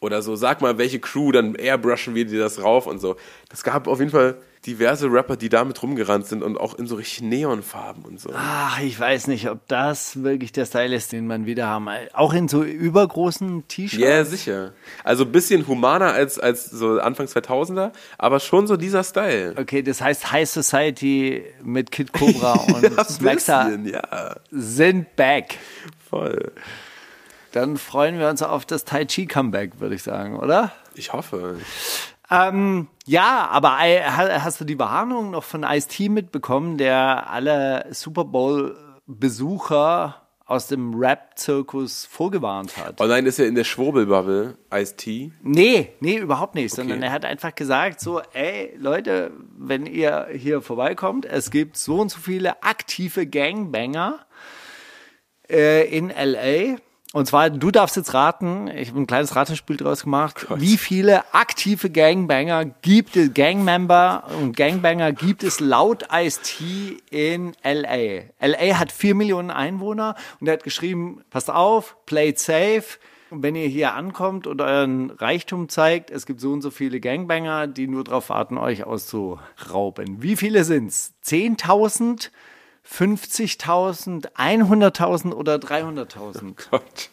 [0.00, 3.16] Oder so, sag mal, welche Crew, dann airbrushen wir dir das rauf und so.
[3.48, 6.96] Das gab auf jeden Fall diverse Rapper, die damit rumgerannt sind und auch in so
[6.96, 8.30] richtig Neonfarben und so.
[8.34, 11.88] Ach, ich weiß nicht, ob das wirklich der Style ist, den man wieder haben.
[12.12, 14.02] Auch in so übergroßen T-Shirts.
[14.02, 14.72] Ja, yeah, sicher.
[15.04, 19.54] Also ein bisschen humaner als, als so Anfang 2000er, aber schon so dieser Style.
[19.56, 24.36] Okay, das heißt High Society mit Kid Cobra und ja, Smaxer ja.
[24.50, 25.58] sind back.
[26.08, 26.52] Voll.
[27.52, 30.72] Dann freuen wir uns auf das Tai Chi Comeback, würde ich sagen, oder?
[30.94, 31.56] Ich hoffe.
[32.30, 40.22] Ähm, ja, aber hast du die Warnung noch von Ice-T mitbekommen, der alle Super Bowl-Besucher
[40.44, 43.00] aus dem Rap-Zirkus vorgewarnt hat?
[43.00, 45.32] Oh nein, ist er in der Schwurbelbubble, Ice-T?
[45.42, 46.82] Nee, nee, überhaupt nicht, okay.
[46.82, 52.00] sondern er hat einfach gesagt so, ey, Leute, wenn ihr hier vorbeikommt, es gibt so
[52.00, 54.20] und so viele aktive Gangbanger
[55.50, 56.78] äh, in L.A.,
[57.14, 60.60] und zwar, du darfst jetzt raten, ich habe ein kleines Ratespiel draus gemacht, Gott.
[60.60, 68.24] wie viele aktive Gangbanger gibt es, Gangmember und Gangbanger gibt es laut Ice-T in LA?
[68.40, 72.98] LA hat vier Millionen Einwohner und er hat geschrieben, passt auf, play it safe.
[73.30, 77.00] Und wenn ihr hier ankommt und euren Reichtum zeigt, es gibt so und so viele
[77.00, 80.22] Gangbanger, die nur darauf warten, euch auszurauben.
[80.22, 81.14] Wie viele sind's?
[81.24, 82.30] 10.000?
[82.86, 86.50] 50.000, 100.000 oder 300.000?
[86.50, 87.10] Oh Gott.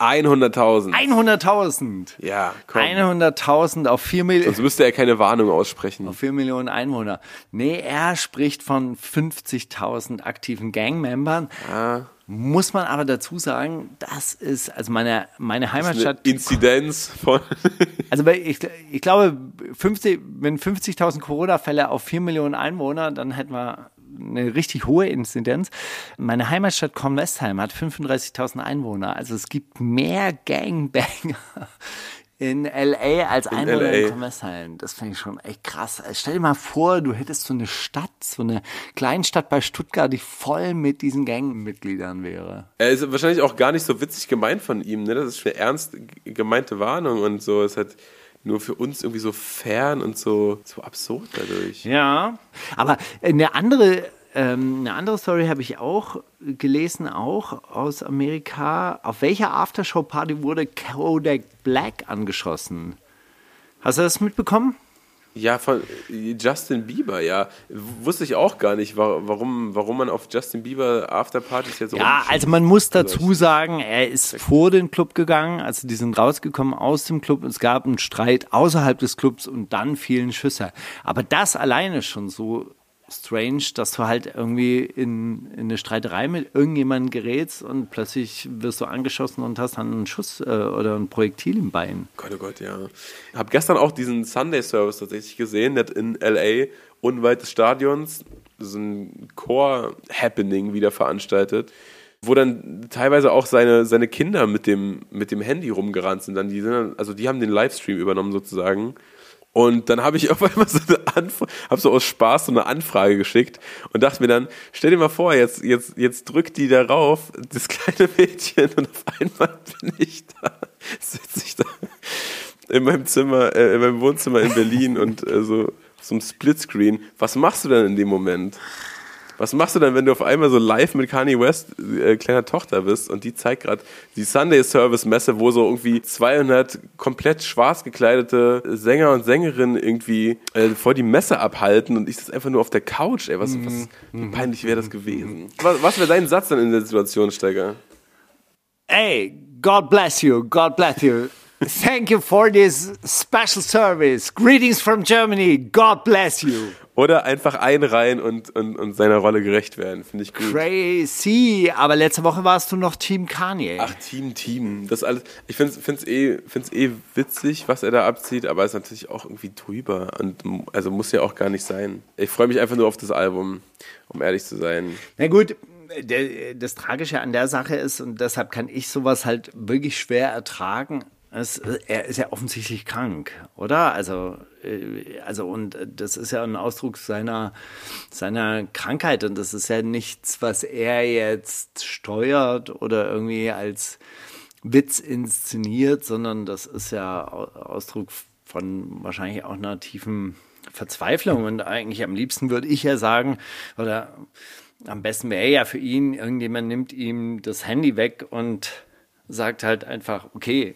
[0.00, 0.92] 100.000.
[0.92, 2.08] 100.000.
[2.18, 2.82] Ja, komm.
[2.82, 4.46] 100.000 auf 4 Millionen.
[4.46, 6.08] Sonst müsste er keine Warnung aussprechen.
[6.08, 7.20] Auf 4 Millionen Einwohner.
[7.52, 11.48] Nee, er spricht von 50.000 aktiven Gangmembern.
[11.72, 12.02] Ah.
[12.26, 16.26] Muss man aber dazu sagen, das ist, also meine, meine Heimatstadt.
[16.26, 17.40] Inzidenz von.
[18.10, 18.58] also ich,
[18.90, 19.36] ich glaube,
[19.74, 25.70] 50, wenn 50.000 Corona-Fälle auf 4 Millionen Einwohner, dann hätten wir eine richtig hohe Inzidenz.
[26.16, 29.16] Meine Heimatstadt Kornwestheim hat 35.000 Einwohner.
[29.16, 31.36] Also es gibt mehr Gangbanger
[32.38, 33.92] in LA als in Einwohner LA.
[33.92, 34.78] in Kornwestheim.
[34.78, 36.00] Das finde ich schon echt krass.
[36.00, 38.62] Also stell dir mal vor, du hättest so eine Stadt, so eine
[38.96, 42.68] Kleinstadt bei Stuttgart, die voll mit diesen Gangmitgliedern wäre.
[42.78, 45.04] Er ist wahrscheinlich auch gar nicht so witzig gemeint von ihm.
[45.04, 45.14] Ne?
[45.14, 47.62] Das ist eine ernst gemeinte Warnung und so.
[47.62, 47.96] Es hat
[48.44, 51.84] nur für uns irgendwie so fern und so, so absurd dadurch.
[51.84, 52.38] Ja,
[52.76, 54.04] aber eine andere,
[54.34, 59.00] ähm, eine andere Story habe ich auch gelesen, auch aus Amerika.
[59.02, 62.96] Auf welcher Aftershow-Party wurde Kodak Black angeschossen?
[63.80, 64.76] Hast du das mitbekommen?
[65.36, 67.48] Ja, von Justin Bieber, ja.
[67.68, 72.48] Wusste ich auch gar nicht, warum, warum man auf Justin Bieber Afterpartys jetzt Ja, also
[72.48, 77.04] man muss dazu sagen, er ist vor den Club gegangen, also die sind rausgekommen aus
[77.04, 80.72] dem Club, es gab einen Streit außerhalb des Clubs und dann fielen Schüsse.
[81.02, 82.72] Aber das alleine schon so
[83.14, 88.80] strange, dass du halt irgendwie in, in eine Streiterei mit irgendjemandem gerätst und plötzlich wirst
[88.80, 92.08] du angeschossen und hast dann einen Schuss äh, oder ein Projektil im Bein.
[92.16, 92.78] Gott, oh Gott, ja.
[93.34, 96.66] Hab gestern auch diesen Sunday Service tatsächlich gesehen, der hat in LA
[97.00, 98.24] unweit des Stadions
[98.58, 101.72] so ein Core-Happening wieder veranstaltet,
[102.22, 106.34] wo dann teilweise auch seine, seine Kinder mit dem, mit dem Handy rumgerannt sind.
[106.34, 108.94] Dann die sind dann, also die haben den Livestream übernommen sozusagen.
[109.54, 112.66] Und dann habe ich auf einmal so eine Anfrage, habe so aus Spaß so eine
[112.66, 113.58] Anfrage geschickt
[113.94, 117.68] und dachte mir dann, stell dir mal vor, jetzt, jetzt, jetzt drückt die darauf, das
[117.68, 120.58] kleine Mädchen, und auf einmal bin ich da,
[121.00, 121.64] sitze ich da
[122.68, 125.72] in meinem Zimmer, äh, in meinem Wohnzimmer in Berlin und äh, so
[126.04, 127.00] so einem Splitscreen.
[127.18, 128.58] Was machst du denn in dem Moment?
[129.44, 132.46] Was machst du denn, wenn du auf einmal so live mit Kanye West äh, kleiner
[132.46, 133.82] Tochter bist und die zeigt gerade
[134.16, 140.38] die Sunday Service Messe, wo so irgendwie 200 komplett schwarz gekleidete Sänger und Sängerinnen irgendwie
[140.54, 143.28] äh, vor die Messe abhalten und ich sitze einfach nur auf der Couch.
[143.28, 145.50] Ey, was, was wie peinlich wäre das gewesen?
[145.60, 147.74] Was, was wäre dein Satz dann in der Situation, Steiger?
[148.88, 151.28] Hey, God bless you, God bless you.
[151.66, 154.34] Thank you for this special service.
[154.34, 155.56] Greetings from Germany.
[155.58, 156.72] God bless you.
[156.94, 160.04] Oder einfach einreihen und, und, und seiner Rolle gerecht werden.
[160.04, 160.52] Finde ich gut.
[160.52, 161.72] Crazy.
[161.74, 163.78] Aber letzte Woche warst du noch Team Kanye.
[163.80, 164.86] Ach, Team, Team.
[164.88, 165.24] Das alles.
[165.46, 169.10] Ich finde es eh, find's eh witzig, was er da abzieht, aber es ist natürlich
[169.10, 170.12] auch irgendwie drüber.
[170.20, 172.02] Und also muss ja auch gar nicht sein.
[172.16, 173.62] Ich freue mich einfach nur auf das Album,
[174.08, 174.96] um ehrlich zu sein.
[175.18, 175.56] Na gut,
[176.56, 181.04] das Tragische an der Sache ist, und deshalb kann ich sowas halt wirklich schwer ertragen,
[181.34, 183.92] es, er ist ja offensichtlich krank, oder?
[183.92, 187.52] Also, äh, also und das ist ja ein Ausdruck seiner,
[188.10, 193.98] seiner Krankheit und das ist ja nichts, was er jetzt steuert oder irgendwie als
[194.62, 198.10] Witz inszeniert, sondern das ist ja Ausdruck
[198.44, 200.36] von wahrscheinlich auch einer tiefen
[200.72, 203.38] Verzweiflung und eigentlich am liebsten würde ich ja sagen,
[203.76, 204.16] oder
[204.86, 208.83] am besten wäre ja für ihn, irgendjemand nimmt ihm das Handy weg und
[209.28, 210.74] sagt halt einfach, okay,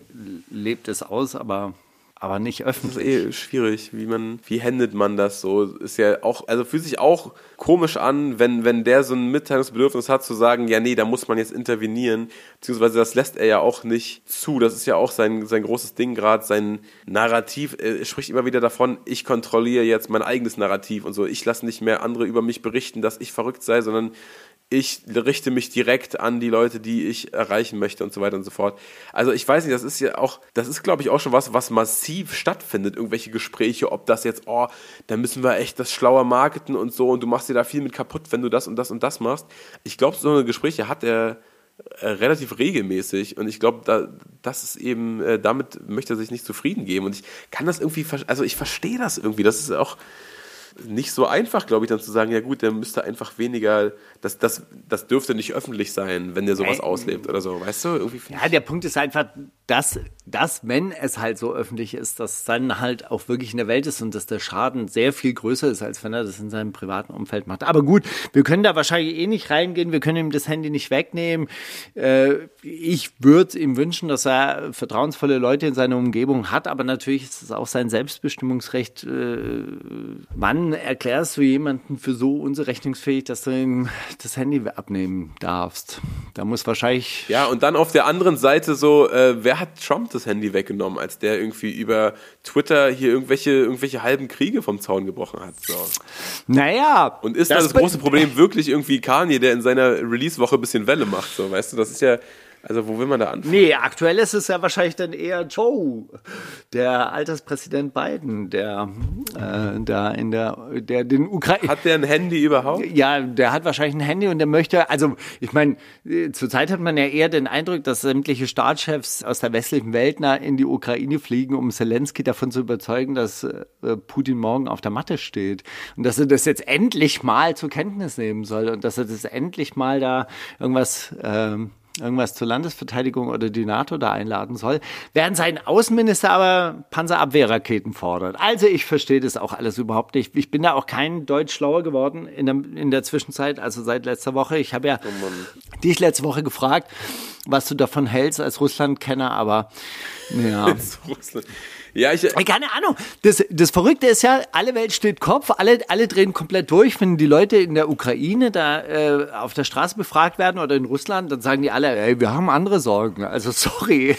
[0.50, 1.74] lebt es aus, aber
[2.20, 3.04] aber nicht öffentlich.
[3.04, 5.64] Das ist eh schwierig, wie man, wie händet man das so?
[5.76, 10.08] Ist ja auch, also fühlt sich auch komisch an, wenn, wenn der so ein Mitteilungsbedürfnis
[10.08, 12.28] hat, zu sagen, ja, nee, da muss man jetzt intervenieren,
[12.60, 14.58] beziehungsweise das lässt er ja auch nicht zu.
[14.58, 17.76] Das ist ja auch sein, sein großes Ding gerade, sein Narrativ.
[17.78, 21.24] Er spricht immer wieder davon, ich kontrolliere jetzt mein eigenes Narrativ und so.
[21.24, 24.10] Ich lasse nicht mehr andere über mich berichten, dass ich verrückt sei, sondern
[24.70, 28.44] ich richte mich direkt an die Leute, die ich erreichen möchte und so weiter und
[28.44, 28.78] so fort.
[29.12, 31.54] Also ich weiß nicht, das ist ja auch, das ist glaube ich auch schon was,
[31.54, 34.66] was massiv stattfindet, irgendwelche Gespräche, ob das jetzt, oh,
[35.06, 37.80] da müssen wir echt das schlauer marketen und so und du machst dir da viel
[37.80, 39.46] mit kaputt, wenn du das und das und das machst.
[39.84, 41.38] Ich glaube, so eine Gespräche hat er
[42.00, 44.08] äh, relativ regelmäßig und ich glaube, da,
[44.42, 47.80] das ist eben, äh, damit möchte er sich nicht zufrieden geben und ich kann das
[47.80, 49.96] irgendwie, also ich verstehe das irgendwie, das ist auch,
[50.86, 54.38] nicht so einfach, glaube ich, dann zu sagen, ja gut, der müsste einfach weniger, das,
[54.38, 57.88] das, das dürfte nicht öffentlich sein, wenn der sowas auslebt oder so, weißt du?
[57.90, 59.26] Irgendwie ja, der Punkt ist einfach,
[59.66, 63.66] dass, dass, wenn es halt so öffentlich ist, dass dann halt auch wirklich in der
[63.66, 66.50] Welt ist und dass der Schaden sehr viel größer ist, als wenn er das in
[66.50, 67.64] seinem privaten Umfeld macht.
[67.64, 70.90] Aber gut, wir können da wahrscheinlich eh nicht reingehen, wir können ihm das Handy nicht
[70.90, 71.48] wegnehmen.
[71.94, 77.24] Äh, ich würde ihm wünschen, dass er vertrauensvolle Leute in seiner Umgebung hat, aber natürlich
[77.24, 79.64] ist es auch sein Selbstbestimmungsrecht, äh,
[80.72, 83.88] erklärst du jemanden für so unzurechnungsfähig, dass du ihm
[84.22, 86.00] das Handy abnehmen darfst?
[86.34, 87.28] Da muss wahrscheinlich.
[87.28, 90.98] Ja, und dann auf der anderen Seite so, äh, wer hat Trump das Handy weggenommen,
[90.98, 95.54] als der irgendwie über Twitter hier irgendwelche, irgendwelche halben Kriege vom Zaun gebrochen hat?
[95.60, 95.74] So.
[96.46, 97.18] Naja.
[97.22, 100.86] Und ist das, das große Problem wirklich irgendwie Kanye, der in seiner Release-Woche ein bisschen
[100.86, 101.34] Welle macht?
[101.36, 102.18] So, weißt du, das ist ja
[102.68, 103.50] also wo will man da anfangen?
[103.50, 106.04] Nee, aktuell ist es ja wahrscheinlich dann eher Joe,
[106.72, 108.88] der Alterspräsident Biden, der
[109.34, 111.68] äh, da in der, der den Ukraine.
[111.68, 112.84] Hat der ein Handy überhaupt?
[112.86, 115.76] Ja, der hat wahrscheinlich ein Handy und der möchte, also ich meine,
[116.32, 120.34] zurzeit hat man ja eher den Eindruck, dass sämtliche Staatschefs aus der westlichen Welt nah
[120.34, 123.64] in die Ukraine fliegen, um Zelensky davon zu überzeugen, dass äh,
[124.06, 125.62] Putin morgen auf der Matte steht
[125.96, 129.24] und dass er das jetzt endlich mal zur Kenntnis nehmen soll und dass er das
[129.24, 130.26] endlich mal da
[130.58, 134.80] irgendwas ähm, irgendwas zur Landesverteidigung oder die NATO da einladen soll,
[135.14, 138.36] während sein Außenminister aber Panzerabwehrraketen fordert.
[138.40, 140.36] Also ich verstehe das auch alles überhaupt nicht.
[140.36, 144.04] Ich bin da auch kein Deutsch schlauer geworden in der, in der Zwischenzeit, also seit
[144.06, 144.58] letzter Woche.
[144.58, 146.90] Ich habe ja oh dich letzte Woche gefragt,
[147.46, 149.70] was du davon hältst als Russland-Kenner, aber
[150.30, 150.74] ja.
[151.94, 152.96] Ja, ich, Keine Ahnung.
[153.22, 157.00] Das, das Verrückte ist ja, alle Welt steht Kopf, alle, alle drehen komplett durch.
[157.00, 160.84] Wenn die Leute in der Ukraine da äh, auf der Straße befragt werden oder in
[160.84, 163.24] Russland, dann sagen die alle, ey, wir haben andere Sorgen.
[163.24, 164.16] Also sorry.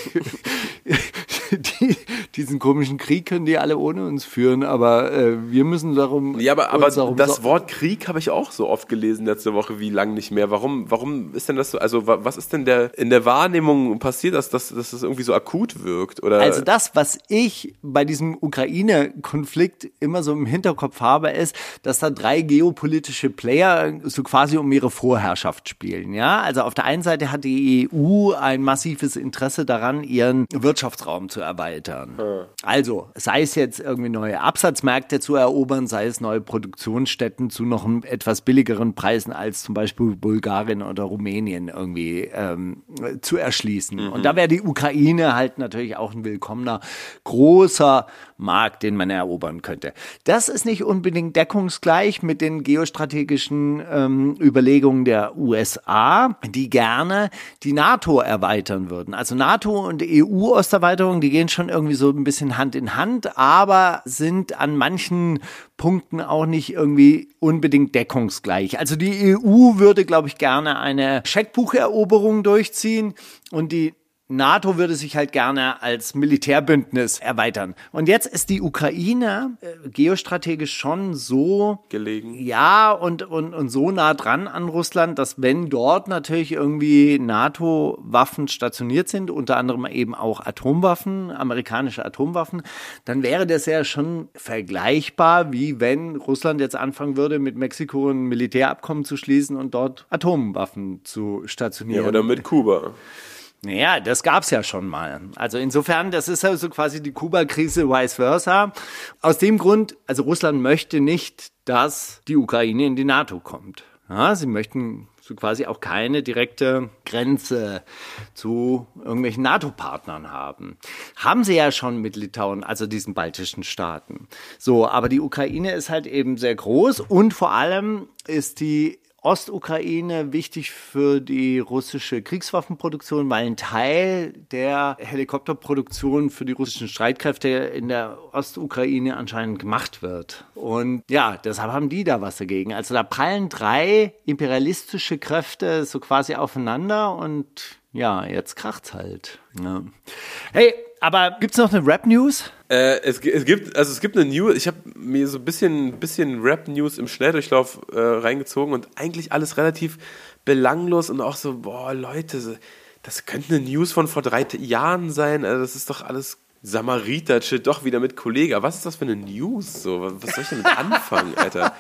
[1.51, 1.95] die,
[2.35, 6.39] diesen komischen Krieg können die alle ohne uns führen, aber äh, wir müssen darum.
[6.39, 9.53] Ja, aber, aber darum das so- Wort Krieg habe ich auch so oft gelesen letzte
[9.53, 10.51] Woche, wie lang nicht mehr.
[10.51, 13.97] Warum, warum ist denn das so, also wa- was ist denn der in der Wahrnehmung
[13.99, 16.21] passiert, dass, dass, dass das irgendwie so akut wirkt?
[16.23, 21.99] Oder Also das, was ich bei diesem Ukraine-Konflikt immer so im Hinterkopf habe, ist, dass
[21.99, 26.13] da drei geopolitische Player so quasi um ihre Vorherrschaft spielen.
[26.13, 31.29] Ja, also auf der einen Seite hat die EU ein massives Interesse daran, ihren Wirtschaftsraum
[31.29, 32.17] zu erweitern.
[32.63, 37.87] Also sei es jetzt irgendwie neue Absatzmärkte zu erobern, sei es neue Produktionsstätten zu noch
[38.03, 42.83] etwas billigeren Preisen als zum Beispiel Bulgarien oder Rumänien irgendwie ähm,
[43.21, 43.99] zu erschließen.
[44.09, 46.79] Und da wäre die Ukraine halt natürlich auch ein willkommener
[47.23, 47.48] großer
[48.39, 49.93] Markt, den man erobern könnte.
[50.23, 57.29] Das ist nicht unbedingt deckungsgleich mit den geostrategischen ähm, Überlegungen der USA, die gerne
[57.63, 59.13] die NATO erweitern würden.
[59.13, 64.01] Also NATO und EU-Osterweiterung, die gehen schon irgendwie so ein bisschen Hand in Hand, aber
[64.05, 65.39] sind an manchen
[65.77, 68.79] Punkten auch nicht irgendwie unbedingt deckungsgleich.
[68.79, 73.13] Also die EU würde, glaube ich, gerne eine Scheckbucheroberung durchziehen
[73.51, 73.93] und die
[74.31, 77.73] NATO würde sich halt gerne als Militärbündnis erweitern.
[77.91, 82.35] Und jetzt ist die Ukraine äh, geostrategisch schon so gelegen?
[82.35, 88.47] ja, und, und, und so nah dran an Russland, dass wenn dort natürlich irgendwie NATO-Waffen
[88.47, 92.61] stationiert sind, unter anderem eben auch Atomwaffen, amerikanische Atomwaffen,
[93.05, 98.25] dann wäre das ja schon vergleichbar, wie wenn Russland jetzt anfangen würde, mit Mexiko ein
[98.25, 102.03] Militärabkommen zu schließen und dort Atomwaffen zu stationieren.
[102.03, 102.93] Ja, oder mit Kuba.
[103.61, 105.19] Naja, das gab's ja schon mal.
[105.35, 108.71] Also insofern, das ist also quasi die Kuba-Krise vice versa.
[109.21, 113.83] Aus dem Grund, also Russland möchte nicht, dass die Ukraine in die NATO kommt.
[114.07, 117.83] Ja, sie möchten so quasi auch keine direkte Grenze
[118.33, 120.77] zu irgendwelchen NATO-Partnern haben.
[121.15, 124.27] Haben sie ja schon mit Litauen, also diesen baltischen Staaten.
[124.57, 130.33] So, aber die Ukraine ist halt eben sehr groß und vor allem ist die Ostukraine
[130.33, 137.87] wichtig für die russische Kriegswaffenproduktion, weil ein Teil der Helikopterproduktion für die russischen Streitkräfte in
[137.87, 140.45] der Ostukraine anscheinend gemacht wird.
[140.55, 142.73] Und ja, deshalb haben die da was dagegen.
[142.73, 149.39] Also da prallen drei imperialistische Kräfte so quasi aufeinander und ja, jetzt kracht's halt.
[149.61, 149.83] Ja.
[150.53, 152.51] Hey, aber gibt's noch eine Rap-News?
[152.69, 155.99] Äh, es, es gibt, also es gibt eine News, ich habe mir so ein bisschen,
[155.99, 159.97] bisschen Rap-News im Schnelldurchlauf äh, reingezogen und eigentlich alles relativ
[160.45, 162.59] belanglos und auch so, boah, Leute,
[163.03, 167.65] das könnte eine News von vor drei Jahren sein, also das ist doch alles Samariter-Shit,
[167.67, 168.61] doch wieder mit Kollega.
[168.61, 169.81] Was ist das für eine News?
[169.81, 171.73] So, was was soll ich damit anfangen, Alter?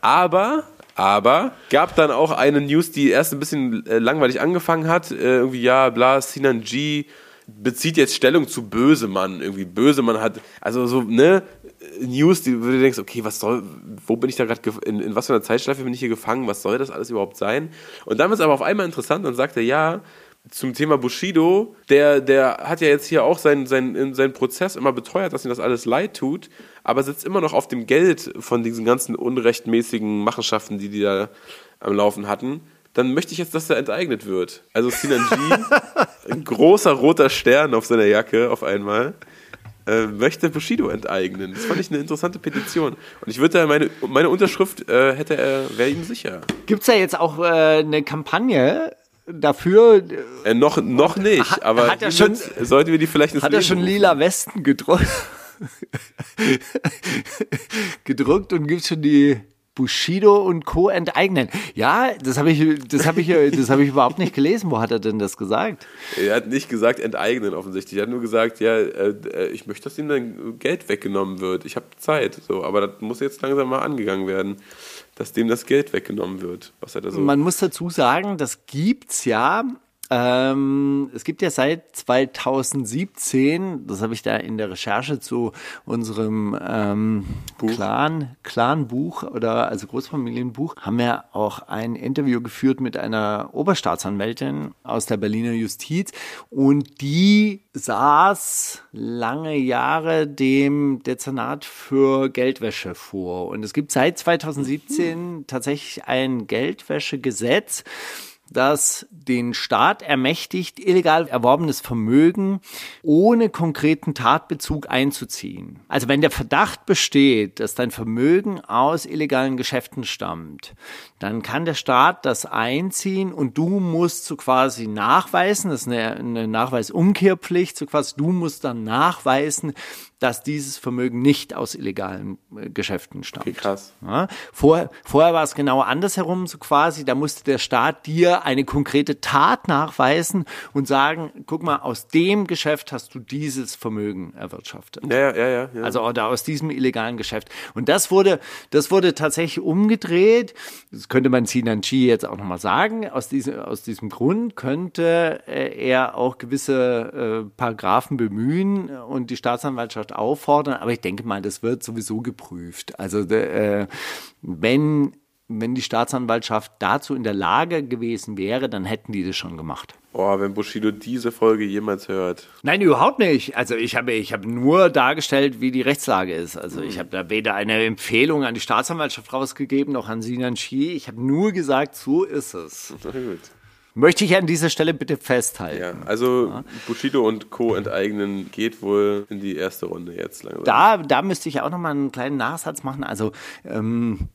[0.00, 5.10] Aber, aber, gab dann auch eine News, die erst ein bisschen äh, langweilig angefangen hat.
[5.10, 7.06] Äh, irgendwie, ja, bla, Sinan G
[7.46, 9.40] bezieht jetzt Stellung zu Bösemann.
[9.40, 11.42] Irgendwie Bösemann hat, also so, ne,
[12.00, 13.62] News, die, wo du denkst, okay, was soll,
[14.06, 16.46] wo bin ich da gerade, in, in was für einer Zeitschleife bin ich hier gefangen,
[16.46, 17.70] was soll das alles überhaupt sein?
[18.04, 20.02] Und dann wird es aber auf einmal interessant und sagt er, ja,
[20.50, 24.92] zum Thema Bushido, der, der hat ja jetzt hier auch seinen sein, sein Prozess immer
[24.92, 26.50] beteuert, dass ihm das alles leid tut,
[26.82, 31.28] aber sitzt immer noch auf dem Geld von diesen ganzen unrechtmäßigen Machenschaften, die die da
[31.78, 32.60] am Laufen hatten.
[32.94, 34.62] Dann möchte ich jetzt, dass er enteignet wird.
[34.74, 39.14] Also Sinan G, ein großer roter Stern auf seiner Jacke auf einmal,
[39.86, 41.54] äh, möchte Bushido enteignen.
[41.54, 42.92] Das fand ich eine interessante Petition.
[42.92, 46.42] Und ich würde da meine, meine Unterschrift äh, hätte er, wäre ihm sicher.
[46.66, 48.94] Gibt's da jetzt auch äh, eine Kampagne
[49.26, 50.02] dafür?
[50.44, 53.52] Äh, noch, noch nicht, Hat- aber hat er schon- sollten wir die vielleicht ins Hat
[53.52, 53.88] er Leben schon rufen.
[53.90, 55.06] lila Westen gedruckt?
[58.04, 59.40] gedruckt und gibt schon die
[59.74, 60.88] Bushido und Co.
[60.88, 61.48] enteignen.
[61.74, 64.70] Ja, das habe ich, das habe ich, das habe ich überhaupt nicht gelesen.
[64.70, 65.86] Wo hat er denn das gesagt?
[66.16, 67.98] Er hat nicht gesagt enteignen offensichtlich.
[67.98, 71.64] Er hat nur gesagt, ja, äh, äh, ich möchte, dass ihm dann Geld weggenommen wird.
[71.64, 72.38] Ich habe Zeit.
[72.46, 74.56] So, aber das muss jetzt langsam mal angegangen werden,
[75.14, 77.20] dass dem das Geld weggenommen wird, was er da so.
[77.20, 79.64] Man muss dazu sagen, das gibt's ja.
[80.10, 85.52] Ähm, es gibt ja seit 2017, das habe ich da in der Recherche zu
[85.86, 87.24] unserem ähm,
[87.58, 95.06] Clan, Clan-Buch oder also Großfamilienbuch, haben wir auch ein Interview geführt mit einer Oberstaatsanwältin aus
[95.06, 96.12] der Berliner Justiz
[96.50, 103.48] und die saß lange Jahre dem Dezernat für Geldwäsche vor.
[103.48, 107.84] Und es gibt seit 2017 tatsächlich ein Geldwäschegesetz,
[108.52, 112.60] das den Staat ermächtigt, illegal erworbenes Vermögen
[113.02, 115.80] ohne konkreten Tatbezug einzuziehen.
[115.88, 120.74] Also wenn der Verdacht besteht, dass dein Vermögen aus illegalen Geschäften stammt,
[121.18, 126.16] dann kann der Staat das einziehen und du musst so quasi nachweisen, das ist eine,
[126.16, 129.74] eine Nachweisumkehrpflicht, so quasi du musst dann nachweisen,
[130.22, 133.46] dass dieses Vermögen nicht aus illegalen äh, Geschäften stammt.
[133.46, 133.92] Okay, krass.
[134.06, 138.64] Ja, vorher, vorher war es genau andersherum, so quasi, da musste der Staat dir eine
[138.64, 145.04] konkrete Tat nachweisen und sagen, guck mal, aus dem Geschäft hast du dieses Vermögen erwirtschaftet.
[145.10, 145.68] Ja, ja, ja.
[145.74, 145.82] ja.
[145.82, 147.48] Also oder aus diesem illegalen Geschäft.
[147.74, 148.38] Und das wurde,
[148.70, 150.54] das wurde tatsächlich umgedreht.
[150.92, 153.08] Das könnte man Sinan Chi jetzt auch nochmal sagen.
[153.10, 159.36] Aus diesem, aus diesem Grund könnte äh, er auch gewisse äh, Paragraphen bemühen und die
[159.36, 160.74] Staatsanwaltschaft auffordern.
[160.74, 162.98] Aber ich denke mal, das wird sowieso geprüft.
[162.98, 163.86] Also äh,
[164.40, 165.12] wenn
[165.60, 169.94] wenn die Staatsanwaltschaft dazu in der Lage gewesen wäre, dann hätten die das schon gemacht.
[170.14, 172.48] Oh, wenn Bushido diese Folge jemals hört.
[172.62, 173.56] Nein, überhaupt nicht.
[173.56, 176.56] Also ich habe ich habe nur dargestellt, wie die Rechtslage ist.
[176.56, 180.92] Also ich habe da weder eine Empfehlung an die Staatsanwaltschaft rausgegeben noch an Sinan Shi.
[180.92, 182.94] Ich habe nur gesagt, so ist es.
[183.04, 183.40] Na gut.
[183.94, 185.80] Möchte ich an dieser Stelle bitte festhalten.
[185.80, 187.74] Ja, also Bushido und Co.
[187.74, 190.64] enteignen geht wohl in die erste Runde jetzt langsam.
[190.64, 193.04] Da, da müsste ich auch noch mal einen kleinen Nachsatz machen.
[193.04, 193.32] Also
[193.64, 194.28] ähm,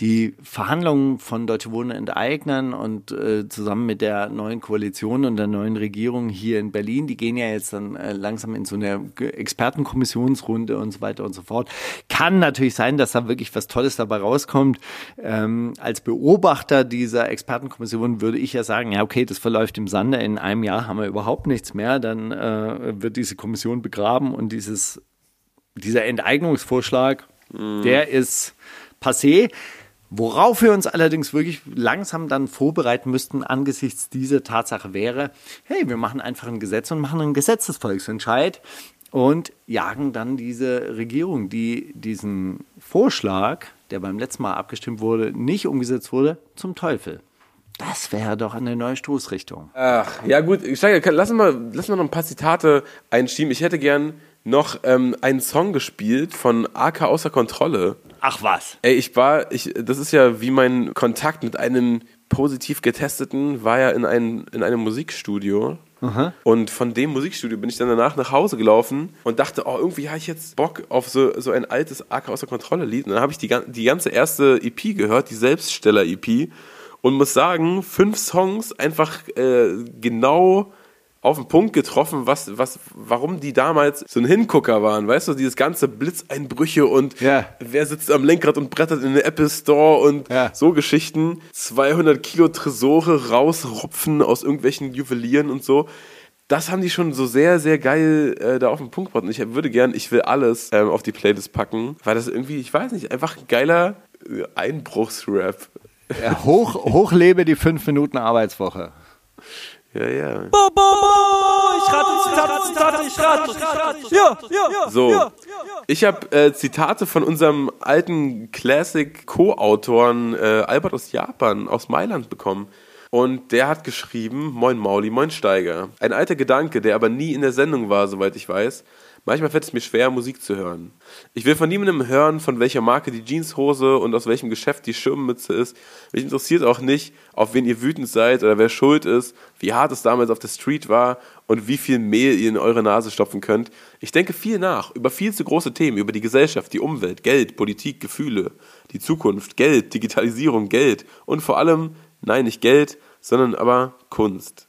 [0.00, 5.46] die Verhandlungen von Deutsche Wohnen enteignen und äh, zusammen mit der neuen Koalition und der
[5.46, 9.10] neuen Regierung hier in Berlin, die gehen ja jetzt dann äh, langsam in so eine
[9.18, 11.70] Expertenkommissionsrunde und so weiter und so fort.
[12.10, 14.78] Kann natürlich sein, dass da wirklich was Tolles dabei rauskommt.
[15.18, 20.18] Ähm, als Beobachter dieser Expertenkommission würde ich ja sagen, ja okay, das verläuft im Sande.
[20.18, 22.00] In einem Jahr haben wir überhaupt nichts mehr.
[22.00, 25.00] Dann äh, wird diese Kommission begraben und dieses
[25.74, 27.28] dieser Enteignungsvorschlag,
[27.84, 28.56] der ist
[29.06, 29.50] passé.
[30.08, 35.32] Worauf wir uns allerdings wirklich langsam dann vorbereiten müssten angesichts dieser Tatsache wäre,
[35.64, 38.60] hey, wir machen einfach ein Gesetz und machen einen Gesetzesvolksentscheid
[39.10, 45.66] und jagen dann diese Regierung, die diesen Vorschlag, der beim letzten Mal abgestimmt wurde, nicht
[45.66, 47.20] umgesetzt wurde, zum Teufel.
[47.78, 49.70] Das wäre doch eine neue Stoßrichtung.
[49.74, 53.50] Ach, ja gut, Steiger, lass mal, lass mal noch ein paar Zitate einschieben.
[53.50, 54.14] Ich hätte gern
[54.46, 57.96] noch ähm, einen Song gespielt von AK außer Kontrolle.
[58.20, 58.78] Ach was.
[58.82, 63.78] Ey, ich war, ich, das ist ja wie mein Kontakt mit einem positiv getesteten, war
[63.78, 65.78] ja in, ein, in einem Musikstudio.
[66.44, 70.08] Und von dem Musikstudio bin ich dann danach nach Hause gelaufen und dachte, oh, irgendwie
[70.08, 73.06] habe ich jetzt Bock auf so, so ein altes AK außer Kontrolle Lied.
[73.06, 76.50] Und dann habe ich die, die ganze erste EP gehört, die Selbststeller-EP.
[77.00, 80.72] Und muss sagen, fünf Songs einfach äh, genau
[81.26, 85.06] auf den Punkt getroffen, was, was, warum die damals so ein Hingucker waren.
[85.08, 87.46] Weißt du, dieses ganze Blitzeinbrüche und Ja.
[87.60, 90.50] wer sitzt am Lenkrad und brettert in den Apple Store und Ja.
[90.54, 91.40] so Geschichten.
[91.52, 95.88] 200 Kilo Tresore rausrupfen aus irgendwelchen Juwelieren und so.
[96.48, 99.24] Das haben die schon so sehr, sehr geil äh, da auf den Punkt gebracht.
[99.24, 102.58] Und ich würde gern, ich will alles ähm, auf die Playlist packen, weil das irgendwie,
[102.58, 103.96] ich weiß nicht, einfach ein geiler
[104.30, 105.56] äh, Einbruchsrap.
[106.22, 108.92] Ja, hoch, hochlebe die fünf Minuten Arbeitswoche.
[109.94, 110.42] Ja, ja.
[110.44, 113.98] Ich rate, Zitate, Zitate, ich rate, ich rate.
[114.10, 114.90] Ja, ja, ja.
[114.90, 115.30] So,
[115.86, 122.68] ich habe äh, Zitate von unserem alten Classic-Co-Autoren äh, Albert aus Japan, aus Mailand bekommen.
[123.10, 125.88] Und der hat geschrieben, Moin Mauli, Moin Steiger.
[126.00, 128.84] Ein alter Gedanke, der aber nie in der Sendung war, soweit ich weiß.
[129.28, 130.92] Manchmal fällt es mir schwer, Musik zu hören.
[131.34, 134.94] Ich will von niemandem hören, von welcher Marke die Jeanshose und aus welchem Geschäft die
[134.94, 135.76] Schirmmütze ist.
[136.12, 139.90] Mich interessiert auch nicht, auf wen ihr wütend seid oder wer schuld ist, wie hart
[139.90, 141.18] es damals auf der Street war
[141.48, 143.72] und wie viel Mehl ihr in eure Nase stopfen könnt.
[143.98, 147.56] Ich denke viel nach über viel zu große Themen, über die Gesellschaft, die Umwelt, Geld,
[147.56, 148.52] Politik, Gefühle,
[148.92, 154.65] die Zukunft, Geld, Digitalisierung, Geld und vor allem, nein, nicht Geld, sondern aber Kunst.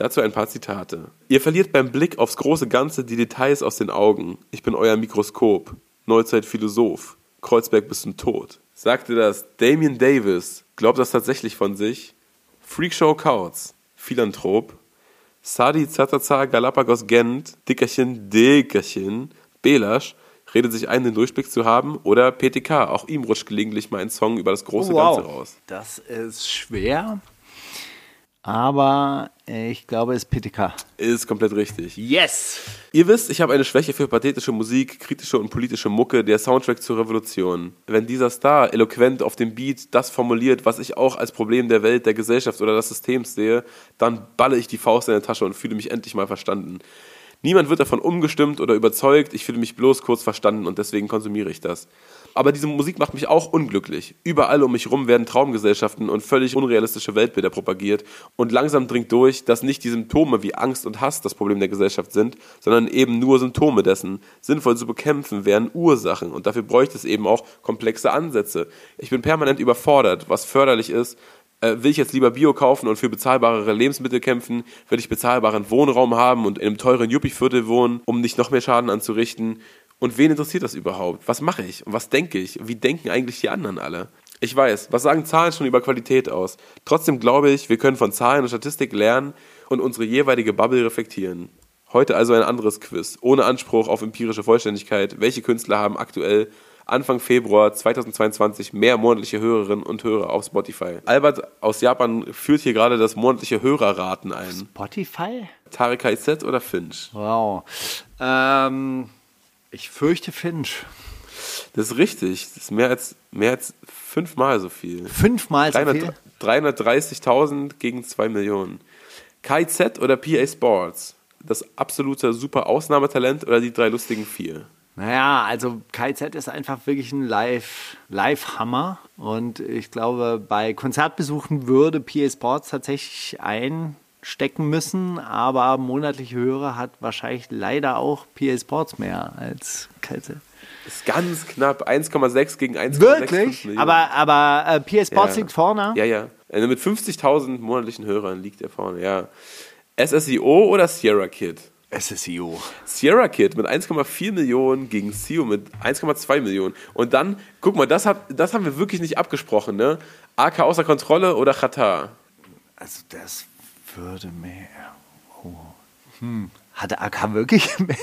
[0.00, 1.10] Dazu ein paar Zitate.
[1.28, 4.38] Ihr verliert beim Blick aufs große Ganze die Details aus den Augen.
[4.50, 5.76] Ich bin euer Mikroskop.
[6.06, 7.18] Neuzeit-Philosoph.
[7.42, 8.60] Kreuzberg bis zum Tod.
[8.72, 10.64] Sagte das Damien Davis.
[10.76, 12.14] Glaubt das tatsächlich von sich?
[12.60, 13.74] Freakshow Kautz.
[13.94, 14.72] Philanthrop.
[15.42, 17.58] Sadi Zataza Galapagos Gent.
[17.68, 19.34] Dickerchen Dickerchen.
[19.60, 20.16] Belasch.
[20.54, 21.98] Redet sich ein, den Durchblick zu haben.
[22.04, 22.88] Oder PTK.
[22.88, 25.58] Auch ihm rutscht gelegentlich mal ein Song über das große Ganze raus.
[25.66, 27.20] Das ist schwer.
[28.42, 30.74] Aber ich glaube, es ist PTK.
[30.96, 31.96] Ist komplett richtig.
[31.96, 32.60] Yes!
[32.92, 36.80] Ihr wisst, ich habe eine Schwäche für pathetische Musik, kritische und politische Mucke, der Soundtrack
[36.80, 37.72] zur Revolution.
[37.88, 41.82] Wenn dieser Star eloquent auf dem Beat das formuliert, was ich auch als Problem der
[41.82, 43.64] Welt, der Gesellschaft oder des Systems sehe,
[43.98, 46.78] dann balle ich die Faust in der Tasche und fühle mich endlich mal verstanden.
[47.42, 51.50] Niemand wird davon umgestimmt oder überzeugt, ich fühle mich bloß kurz verstanden und deswegen konsumiere
[51.50, 51.88] ich das.
[52.34, 54.14] Aber diese Musik macht mich auch unglücklich.
[54.24, 58.04] Überall um mich herum werden Traumgesellschaften und völlig unrealistische Weltbilder propagiert
[58.36, 61.68] und langsam dringt durch, dass nicht die Symptome wie Angst und Hass das Problem der
[61.68, 64.20] Gesellschaft sind, sondern eben nur Symptome dessen.
[64.40, 68.68] Sinnvoll zu bekämpfen wären Ursachen und dafür bräuchte es eben auch komplexe Ansätze.
[68.98, 71.18] Ich bin permanent überfordert, was förderlich ist,
[71.60, 74.64] äh, will ich jetzt lieber Bio kaufen und für bezahlbarere Lebensmittel kämpfen?
[74.88, 78.60] Will ich bezahlbaren Wohnraum haben und in einem teuren Yuppie-Viertel wohnen, um nicht noch mehr
[78.60, 79.60] Schaden anzurichten?
[80.00, 81.28] Und wen interessiert das überhaupt?
[81.28, 81.86] Was mache ich?
[81.86, 82.58] Und was denke ich?
[82.62, 84.08] Wie denken eigentlich die anderen alle?
[84.40, 86.56] Ich weiß, was sagen Zahlen schon über Qualität aus?
[86.86, 89.34] Trotzdem glaube ich, wir können von Zahlen und Statistik lernen
[89.68, 91.50] und unsere jeweilige Bubble reflektieren.
[91.92, 95.20] Heute also ein anderes Quiz, ohne Anspruch auf empirische Vollständigkeit.
[95.20, 96.48] Welche Künstler haben aktuell
[96.86, 101.00] Anfang Februar 2022 mehr monatliche Hörerinnen und Hörer auf Spotify?
[101.04, 104.50] Albert aus Japan führt hier gerade das monatliche Hörerraten ein.
[104.50, 105.48] Spotify?
[105.70, 107.10] Tarek KZ oder Finch?
[107.12, 107.64] Wow.
[108.18, 109.10] Ähm,
[109.70, 110.84] ich fürchte Finch.
[111.74, 112.48] Das ist richtig.
[112.54, 115.08] Das ist mehr als, mehr als fünfmal so viel.
[115.08, 116.12] Fünfmal so viel?
[116.40, 118.80] 330.000 gegen 2 Millionen.
[119.42, 121.14] KZ oder PA Sports?
[121.42, 124.66] Das absolute super Ausnahmetalent oder die drei lustigen vier?
[124.96, 128.98] Naja, also KZ ist einfach wirklich ein Live- Live-Hammer.
[129.16, 133.40] und ich glaube, bei Konzertbesuchen würde PA Sports tatsächlich
[134.20, 140.36] einstecken müssen, aber monatliche Hörer hat wahrscheinlich leider auch PA Sports mehr als KZ.
[140.86, 141.88] Ist ganz knapp.
[141.88, 143.78] 1,6 gegen 1,6 Wirklich?
[143.78, 145.40] Aber, aber äh, PA Sports Ja.
[145.40, 145.94] liegt vorne.
[145.96, 146.28] Ja, ja.
[146.52, 149.28] Also mit 50.000 monatlichen Hörern liegt er vorne, ja.
[149.98, 151.60] SSIO oder Sierra Kid?
[151.96, 152.60] SSIO.
[152.84, 156.74] Sierra Kid mit 1,4 Millionen gegen Sio mit 1,2 Millionen.
[156.94, 159.98] Und dann, guck mal, das, hat, das haben wir wirklich nicht abgesprochen, ne?
[160.36, 162.10] AK außer Kontrolle oder Qatar?
[162.76, 163.44] Also das
[163.96, 164.66] würde mehr.
[165.44, 165.48] Oh.
[166.20, 166.50] Hm.
[166.74, 167.96] Hatte AK wirklich mehr?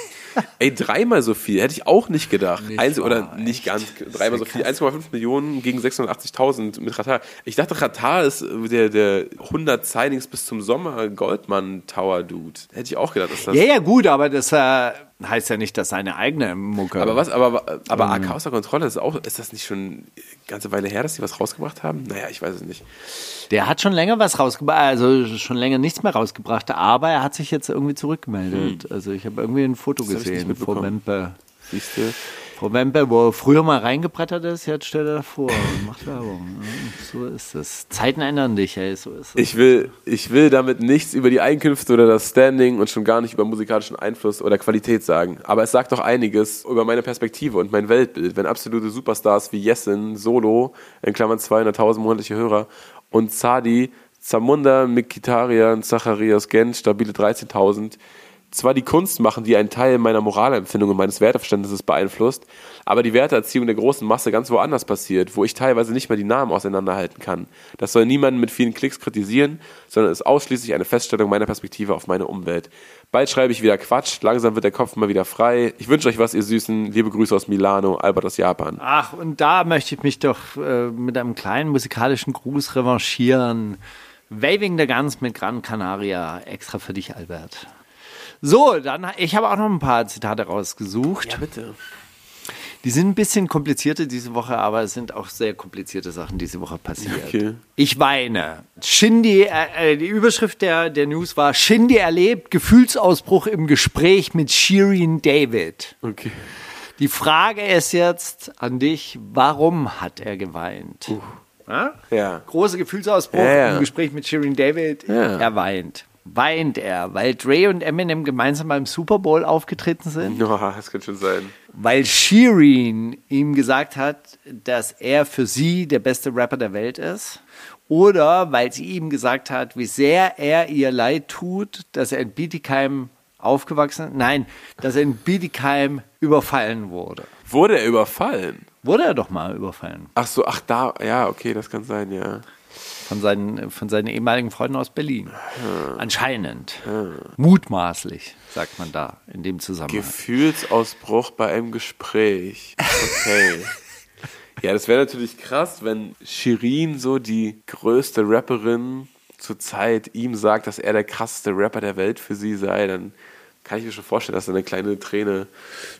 [0.59, 2.63] Ey, dreimal so viel, hätte ich auch nicht gedacht.
[2.67, 3.65] Nicht Eins, oder nicht echt?
[3.65, 4.61] ganz, Das ist dreimal so viel.
[4.61, 4.79] krass.
[4.81, 7.21] 1,5 Millionen gegen 680.000 mit Qatar.
[7.43, 12.59] Ich dachte, Qatar ist der, der 100 Signings bis zum Sommer Goldman Tower Dude.
[12.71, 13.55] Hätte ich auch gedacht, dass das.
[13.55, 14.91] Ja, ja, gut, aber das äh,
[15.25, 17.01] heißt ja nicht, dass seine eigene Mucke.
[17.01, 18.11] Aber was, aber, aber Ähm.
[18.23, 20.03] AK außer Kontrolle ist auch, ist das nicht schon eine
[20.47, 22.03] ganze Weile her, dass die was rausgebracht haben?
[22.03, 22.83] Naja, ich weiß es nicht.
[23.51, 27.33] Der hat schon länger was rausgebracht, also schon länger nichts mehr rausgebracht, aber er hat
[27.33, 28.91] sich jetzt irgendwie zurückgemeldet.
[28.91, 30.09] Also ich habe irgendwie ein Foto Hm.
[30.13, 30.83] nicht gesehen, mitbekommen.
[30.83, 31.31] Wempe.
[31.71, 32.13] Siehst du?
[32.57, 36.57] Frau Wempe, wo er früher mal reingebrettert ist, jetzt stellt er davor und macht Werbung.
[36.59, 37.87] Ja, So ist es.
[37.89, 39.35] Zeiten ändern dich, ey, so ist es.
[39.35, 43.21] Ich will, ich will damit nichts über die Einkünfte oder das Standing und schon gar
[43.21, 45.37] nicht über musikalischen Einfluss oder Qualität sagen.
[45.43, 49.63] Aber es sagt doch einiges über meine Perspektive und mein Weltbild, wenn absolute Superstars wie
[49.63, 52.67] Yesin, Solo, in Klammern 200.000 monatliche Hörer,
[53.11, 57.99] und Zadi, Zamunda, Mikitarian, Zacharias Gent, stabile 13.000,
[58.51, 62.45] zwar die Kunst machen, die einen Teil meiner Moralempfindung und meines Werteverständnisses beeinflusst,
[62.85, 66.23] aber die Werteerziehung der großen Masse ganz woanders passiert, wo ich teilweise nicht mehr die
[66.23, 67.47] Namen auseinanderhalten kann.
[67.77, 72.07] Das soll niemanden mit vielen Klicks kritisieren, sondern ist ausschließlich eine Feststellung meiner Perspektive auf
[72.07, 72.69] meine Umwelt.
[73.11, 75.73] Bald schreibe ich wieder Quatsch, langsam wird der Kopf mal wieder frei.
[75.77, 76.91] Ich wünsche euch was, ihr Süßen.
[76.91, 78.77] Liebe Grüße aus Milano, Albert aus Japan.
[78.81, 83.77] Ach, und da möchte ich mich doch äh, mit einem kleinen musikalischen Gruß revanchieren.
[84.29, 86.39] Waving the Guns mit Gran Canaria.
[86.39, 87.67] Extra für dich, Albert.
[88.41, 91.39] So, dann, ich habe auch noch ein paar Zitate rausgesucht.
[91.39, 91.73] bitte.
[92.83, 96.61] Die sind ein bisschen komplizierter diese Woche, aber es sind auch sehr komplizierte Sachen diese
[96.61, 97.25] Woche passiert.
[97.27, 97.55] Okay.
[97.75, 98.63] Ich weine.
[98.81, 104.51] Shindy, äh, äh, die Überschrift der, der News war, Shindy erlebt Gefühlsausbruch im Gespräch mit
[104.51, 105.95] Shirin David.
[106.01, 106.31] Okay.
[106.99, 111.11] Die Frage ist jetzt an dich, warum hat er geweint?
[111.67, 111.93] Ja?
[112.09, 112.41] Ja.
[112.45, 113.73] Großer Gefühlsausbruch Ja, ja.
[113.73, 115.07] im Gespräch mit Shirin David.
[115.07, 115.37] Ja.
[115.37, 116.05] Er weint.
[116.33, 120.37] Weint er, weil Dre und Eminem gemeinsam beim Super Bowl aufgetreten sind?
[120.47, 121.49] No, das könnte schon sein.
[121.73, 127.41] Weil Shirin ihm gesagt hat, dass er für sie der beste Rapper der Welt ist?
[127.89, 132.31] Oder weil sie ihm gesagt hat, wie sehr er ihr leid tut, dass er in
[132.31, 134.15] Bietigheim aufgewachsen ist?
[134.15, 134.45] Nein,
[134.81, 137.23] dass er in Bietigheim überfallen wurde.
[137.49, 138.65] Wurde er überfallen?
[138.83, 140.07] Wurde er doch mal überfallen.
[140.15, 142.41] Ach so, ach da, ja, okay, das kann sein, ja.
[143.07, 145.29] Von seinen, von seinen ehemaligen Freunden aus Berlin.
[145.97, 146.81] Anscheinend.
[147.37, 150.01] Mutmaßlich, sagt man da in dem Zusammenhang.
[150.01, 152.75] Gefühlsausbruch bei einem Gespräch.
[152.77, 153.63] Okay.
[154.61, 160.67] ja, das wäre natürlich krass, wenn Shirin so die größte Rapperin zur Zeit ihm sagt,
[160.67, 163.13] dass er der krasseste Rapper der Welt für sie sei, dann
[163.67, 165.47] kann ich mir schon vorstellen, dass da eine kleine Träne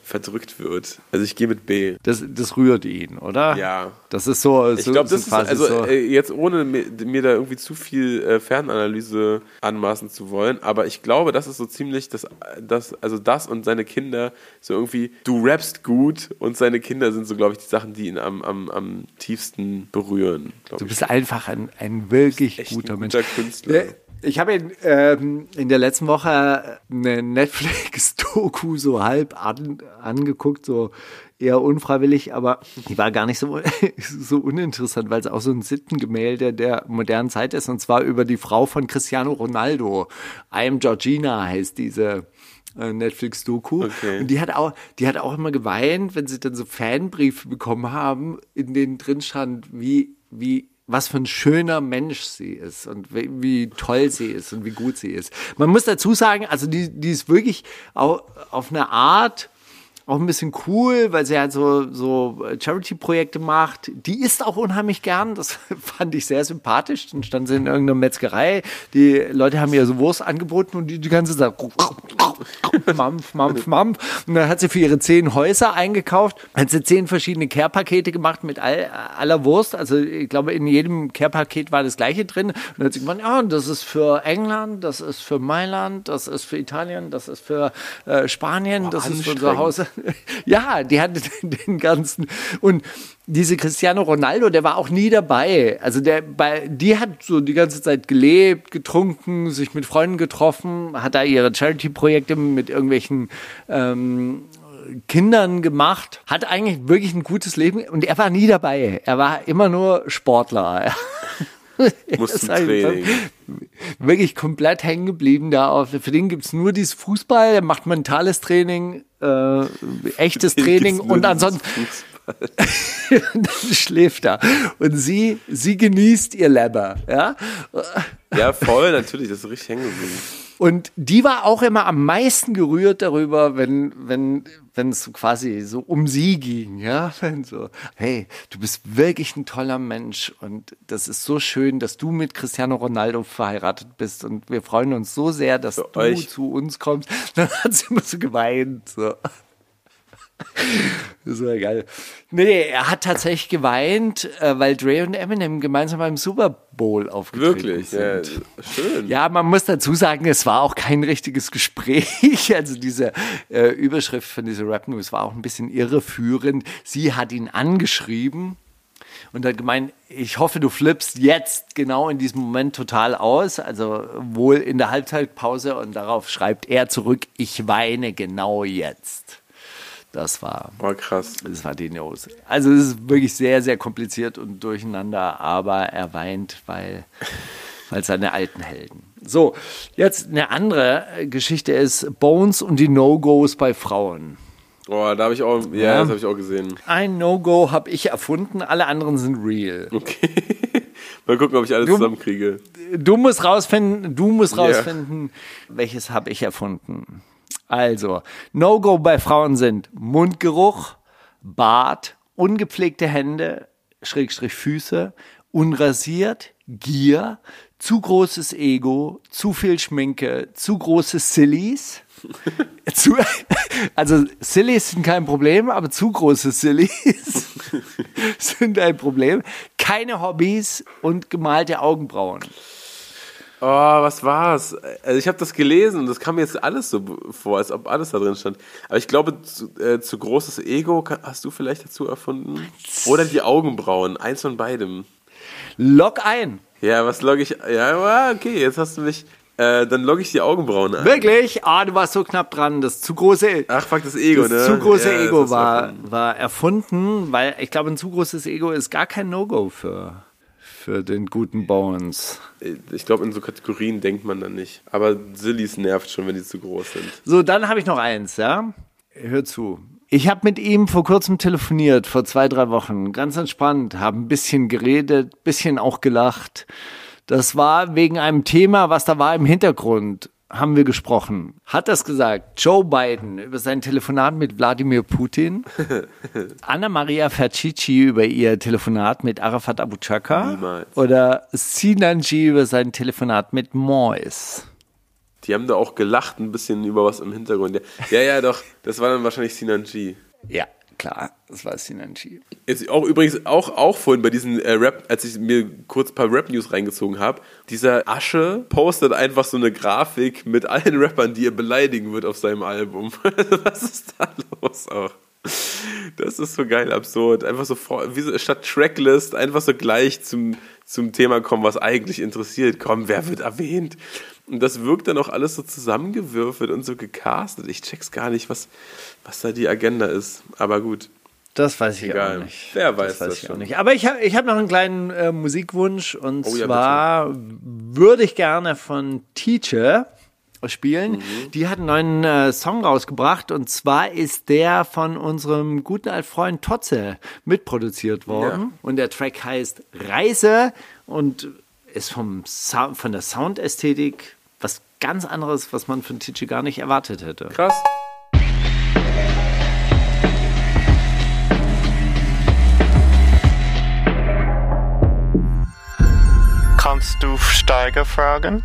[0.04, 1.00] verdrückt wird.
[1.12, 1.98] Also ich gehe mit B.
[2.04, 3.58] Das, das rührt ihn, oder?
[3.58, 3.92] Ja.
[4.10, 4.72] Das ist so.
[4.72, 5.86] Ich so, glaube, so das ist also so.
[5.86, 11.02] äh, jetzt ohne mir, da irgendwie zu viel äh, Fernanalyse anmaßen zu wollen, aber ich
[11.02, 12.26] glaube, das ist so ziemlich das,
[12.62, 17.26] das, also das und seine Kinder so irgendwie, du rappst gut und seine Kinder sind
[17.26, 20.54] so, glaube ich, die Sachen, die ihn am, am, am tiefsten berühren.
[20.70, 20.88] Du ich.
[20.88, 23.14] bist einfach ein, ein wirklich guter ein Mensch.
[23.14, 23.86] guter Künstler.
[23.86, 23.92] Ja,
[24.22, 30.92] Ich habe in, ähm, in der letzten Woche eine Netflix-Doku so halb an, angeguckt, so
[31.40, 32.60] eher unfreiwillig, aber
[32.90, 33.60] die war gar nicht so,
[33.98, 38.26] so uninteressant, weil es auch so ein Sittengemälde der modernen Zeit ist, und zwar über
[38.26, 40.08] die Frau von Cristiano Ronaldo.
[40.54, 42.26] I am Georgina heißt diese
[42.78, 43.86] äh, Netflix-Doku.
[43.86, 44.20] Okay.
[44.20, 47.92] Und die hat auch, die hat auch immer geweint, wenn sie dann so Fanbriefe bekommen
[47.92, 53.14] haben, in denen drin stand, wie, wie, was für ein schöner Mensch sie ist und
[53.14, 55.32] wie, wie toll sie ist und wie gut sie ist.
[55.58, 59.50] Man muss dazu sagen, also die, die ist wirklich auch auf eine Art
[60.08, 63.92] auch ein bisschen cool, weil sie halt so, so Charity-Projekte macht.
[63.94, 65.36] Die isst auch unheimlich gern.
[65.36, 67.10] Das fand ich sehr sympathisch.
[67.12, 68.64] Dann stand sie in irgendeiner Metzgerei.
[68.94, 71.54] Die Leute haben ihr so Wurst angeboten und die die ganze Zeit
[72.96, 74.24] Mampf, Mampf, Mampf.
[74.28, 78.46] Und dann hat sie für ihre zehn Häuser eingekauft, hat sie zehn verschiedene Care-Pakete gemacht
[78.46, 79.76] mit all, aller Wurst.
[79.76, 82.48] Also ich glaube, in jedem Care-Paket war das gleiche drin.
[82.48, 86.30] Und dann hat sie gemeint, ja, das ist für England, das ist für Mailand, das
[86.30, 87.74] ist für Italien, das ist für
[88.06, 89.82] äh, Spanien, das ist für unser Haus.
[90.46, 92.28] Ja, die hatte den ganzen
[92.62, 92.84] und
[93.26, 95.80] diese Cristiano Ronaldo, der war auch nie dabei.
[95.82, 100.92] Also der bei die hat so die ganze Zeit gelebt, getrunken, sich mit Freunden getroffen,
[100.94, 103.30] hat da ihre Charity-Projekte mit irgendwelchen
[103.68, 104.44] ähm,
[105.08, 109.02] Kindern gemacht, hat eigentlich wirklich ein gutes Leben und er war nie dabei.
[109.06, 110.94] Er war immer nur Sportler.
[112.18, 113.06] Muss zum Training.
[114.00, 115.70] Wirklich komplett hängen geblieben da.
[115.70, 119.66] Auf, für den gibt's nur dieses Fußball, er macht mentales Training, äh,
[120.18, 122.18] echtes Training und ansonsten Fußball.
[123.10, 124.40] dann schläft er.
[124.80, 127.36] Und sie, sie genießt ihr Leber, ja.
[128.36, 130.20] Ja, voll, natürlich, das ist richtig hängen geblieben.
[130.58, 135.62] Und die war auch immer am meisten gerührt darüber, wenn, wenn, wenn es so quasi
[135.62, 137.14] so um sie ging, ja.
[137.22, 141.98] Wenn so, hey, du bist wirklich ein toller Mensch und das ist so schön, dass
[141.98, 146.30] du mit Cristiano Ronaldo verheiratet bist und wir freuen uns so sehr, dass du euch.
[146.30, 147.10] zu uns kommst.
[147.36, 149.14] Dann hat sie immer so geweint, so.
[151.26, 151.86] Das war geil.
[152.32, 157.64] Nee, er hat tatsächlich geweint, äh, weil Dre und Eminem gemeinsam beim Super Bowl aufgetreten
[157.64, 158.02] Wirklich, sind.
[158.02, 159.08] ja, schön.
[159.08, 162.08] Ja, man muss dazu sagen, es war auch kein richtiges Gespräch.
[162.56, 163.12] Also diese
[163.50, 166.64] äh, Überschrift von dieser Rap News war auch ein bisschen irreführend.
[166.84, 168.56] Sie hat ihn angeschrieben
[169.34, 173.60] und hat gemeint, ich hoffe, du flippst jetzt genau in diesem Moment total aus.
[173.60, 179.42] Also wohl in der Halbzeitpause und darauf schreibt er zurück, ich weine genau jetzt.
[180.12, 181.36] Das war Oh, krass.
[181.44, 182.28] das war die News.
[182.48, 187.06] Also es ist wirklich sehr, sehr kompliziert und durcheinander, aber er weint, weil,
[187.90, 189.04] weil seine alten Helden.
[189.24, 189.54] So,
[189.96, 194.38] jetzt eine andere Geschichte ist Bones und die No-Gos bei Frauen.
[194.88, 196.00] Oh, da habe ich auch, ja, Ja.
[196.00, 196.76] das habe ich auch gesehen.
[196.86, 199.90] Ein No-Go habe ich erfunden, alle anderen sind real.
[199.92, 200.30] Okay.
[201.26, 202.62] Mal gucken, ob ich alles Du- zusammenkriege.
[202.98, 205.30] Du musst rausfinden, du musst rausfinden,
[205.68, 207.22] welches habe ich erfunden.
[207.68, 208.22] Also,
[208.54, 210.96] No-Go bei Frauen sind Mundgeruch,
[211.42, 213.68] Bart, ungepflegte Hände,
[214.02, 215.14] Schrägstrich Füße,
[215.52, 217.40] unrasiert, Gier,
[217.80, 222.02] zu großes Ego, zu viel Schminke, zu große Sillies.
[222.94, 223.16] zu,
[223.96, 227.48] also Sillies sind kein Problem, aber zu große Sillies
[228.40, 229.44] sind ein Problem.
[229.78, 232.42] Keine Hobbys und gemalte Augenbrauen.
[233.60, 234.76] Oh, was war's?
[235.04, 237.88] Also ich habe das gelesen und das kam mir jetzt alles so vor, als ob
[237.88, 238.58] alles da drin stand.
[238.88, 242.68] Aber ich glaube, zu, äh, zu großes Ego hast du vielleicht dazu erfunden?
[243.08, 245.06] Oder die Augenbrauen, eins von beidem.
[245.78, 246.60] Log ein.
[246.82, 247.58] Ja, was logge ich?
[247.72, 249.26] Ja, okay, jetzt hast du mich.
[249.60, 251.04] Äh, dann logge ich die Augenbrauen ein.
[251.04, 251.66] Wirklich?
[251.66, 252.80] Ah, du warst so knapp dran.
[252.82, 254.66] Das zu große, Ach, fuck, das Ego, das ne?
[254.66, 258.92] zu große Ja, Ego war, war erfunden, weil ich glaube, ein zu großes Ego ist
[258.92, 260.22] gar kein No-Go für,
[260.88, 262.40] für den guten Bones.
[262.94, 264.84] Ich glaube, in so Kategorien denkt man dann nicht.
[264.90, 267.04] Aber Sillies nervt schon, wenn die zu groß sind.
[267.26, 268.74] So, dann habe ich noch eins, ja?
[269.10, 269.80] Hör zu.
[270.08, 273.12] Ich habe mit ihm vor kurzem telefoniert, vor zwei, drei Wochen.
[273.12, 276.68] Ganz entspannt, haben ein bisschen geredet, bisschen auch gelacht.
[277.26, 281.56] Das war wegen einem Thema, was da war im Hintergrund, haben wir gesprochen.
[281.66, 285.66] Hat das gesagt, Joe Biden über sein Telefonat mit Wladimir Putin,
[286.62, 290.96] Anna-Maria Fercici über ihr Telefonat mit Arafat Abu Chaka Niemals.
[290.96, 294.66] oder Sinanji über sein Telefonat mit Mois.
[295.44, 297.76] Die haben da auch gelacht, ein bisschen über was im Hintergrund.
[298.10, 300.16] Ja, ja, ja doch, das war dann wahrscheinlich Sinan G.
[300.50, 300.66] Ja,
[300.98, 302.42] klar, das war Sinanji.
[302.68, 306.16] Jetzt auch übrigens auch, auch vorhin bei diesen äh, Rap, als ich mir kurz ein
[306.16, 311.48] paar Rap-News reingezogen habe, dieser Asche postet einfach so eine Grafik mit allen Rappern, die
[311.48, 313.12] er beleidigen wird auf seinem Album.
[313.64, 314.30] Was ist da
[314.62, 315.14] los auch?
[316.18, 317.44] Das ist so geil absurd.
[317.44, 321.78] Einfach so, vor, wie so statt Tracklist einfach so gleich zum, zum Thema kommen, was
[321.78, 322.80] eigentlich interessiert.
[322.80, 323.98] Komm, wer wird erwähnt?
[324.48, 327.68] Und das wirkt dann auch alles so zusammengewürfelt und so gecastet.
[327.68, 328.68] Ich check's gar nicht, was,
[329.26, 330.44] was da die Agenda ist.
[330.58, 331.10] Aber gut.
[331.54, 332.38] Das weiß ich Egal.
[332.40, 332.70] auch nicht.
[332.74, 333.56] Wer weiß das, weiß das ich schon.
[333.56, 333.78] auch nicht.
[333.78, 338.24] Aber ich habe ich hab noch einen kleinen äh, Musikwunsch und Oh ja, zwar würde
[338.24, 340.08] ich gerne von Teacher
[340.68, 341.14] spielen.
[341.14, 341.52] Mhm.
[341.54, 346.28] Die hat einen neuen äh, Song rausgebracht und zwar ist der von unserem guten alten
[346.28, 348.70] Freund Totze mitproduziert worden Ja.
[348.82, 350.74] und der Track heißt Reise
[351.06, 351.50] und
[351.94, 354.36] ist vom Sou- von der Soundästhetik
[355.00, 357.46] ganz anderes, was man von Teacher gar nicht erwartet hätte.
[357.46, 357.74] Krass.
[366.78, 368.64] Kannst du Steiger fragen?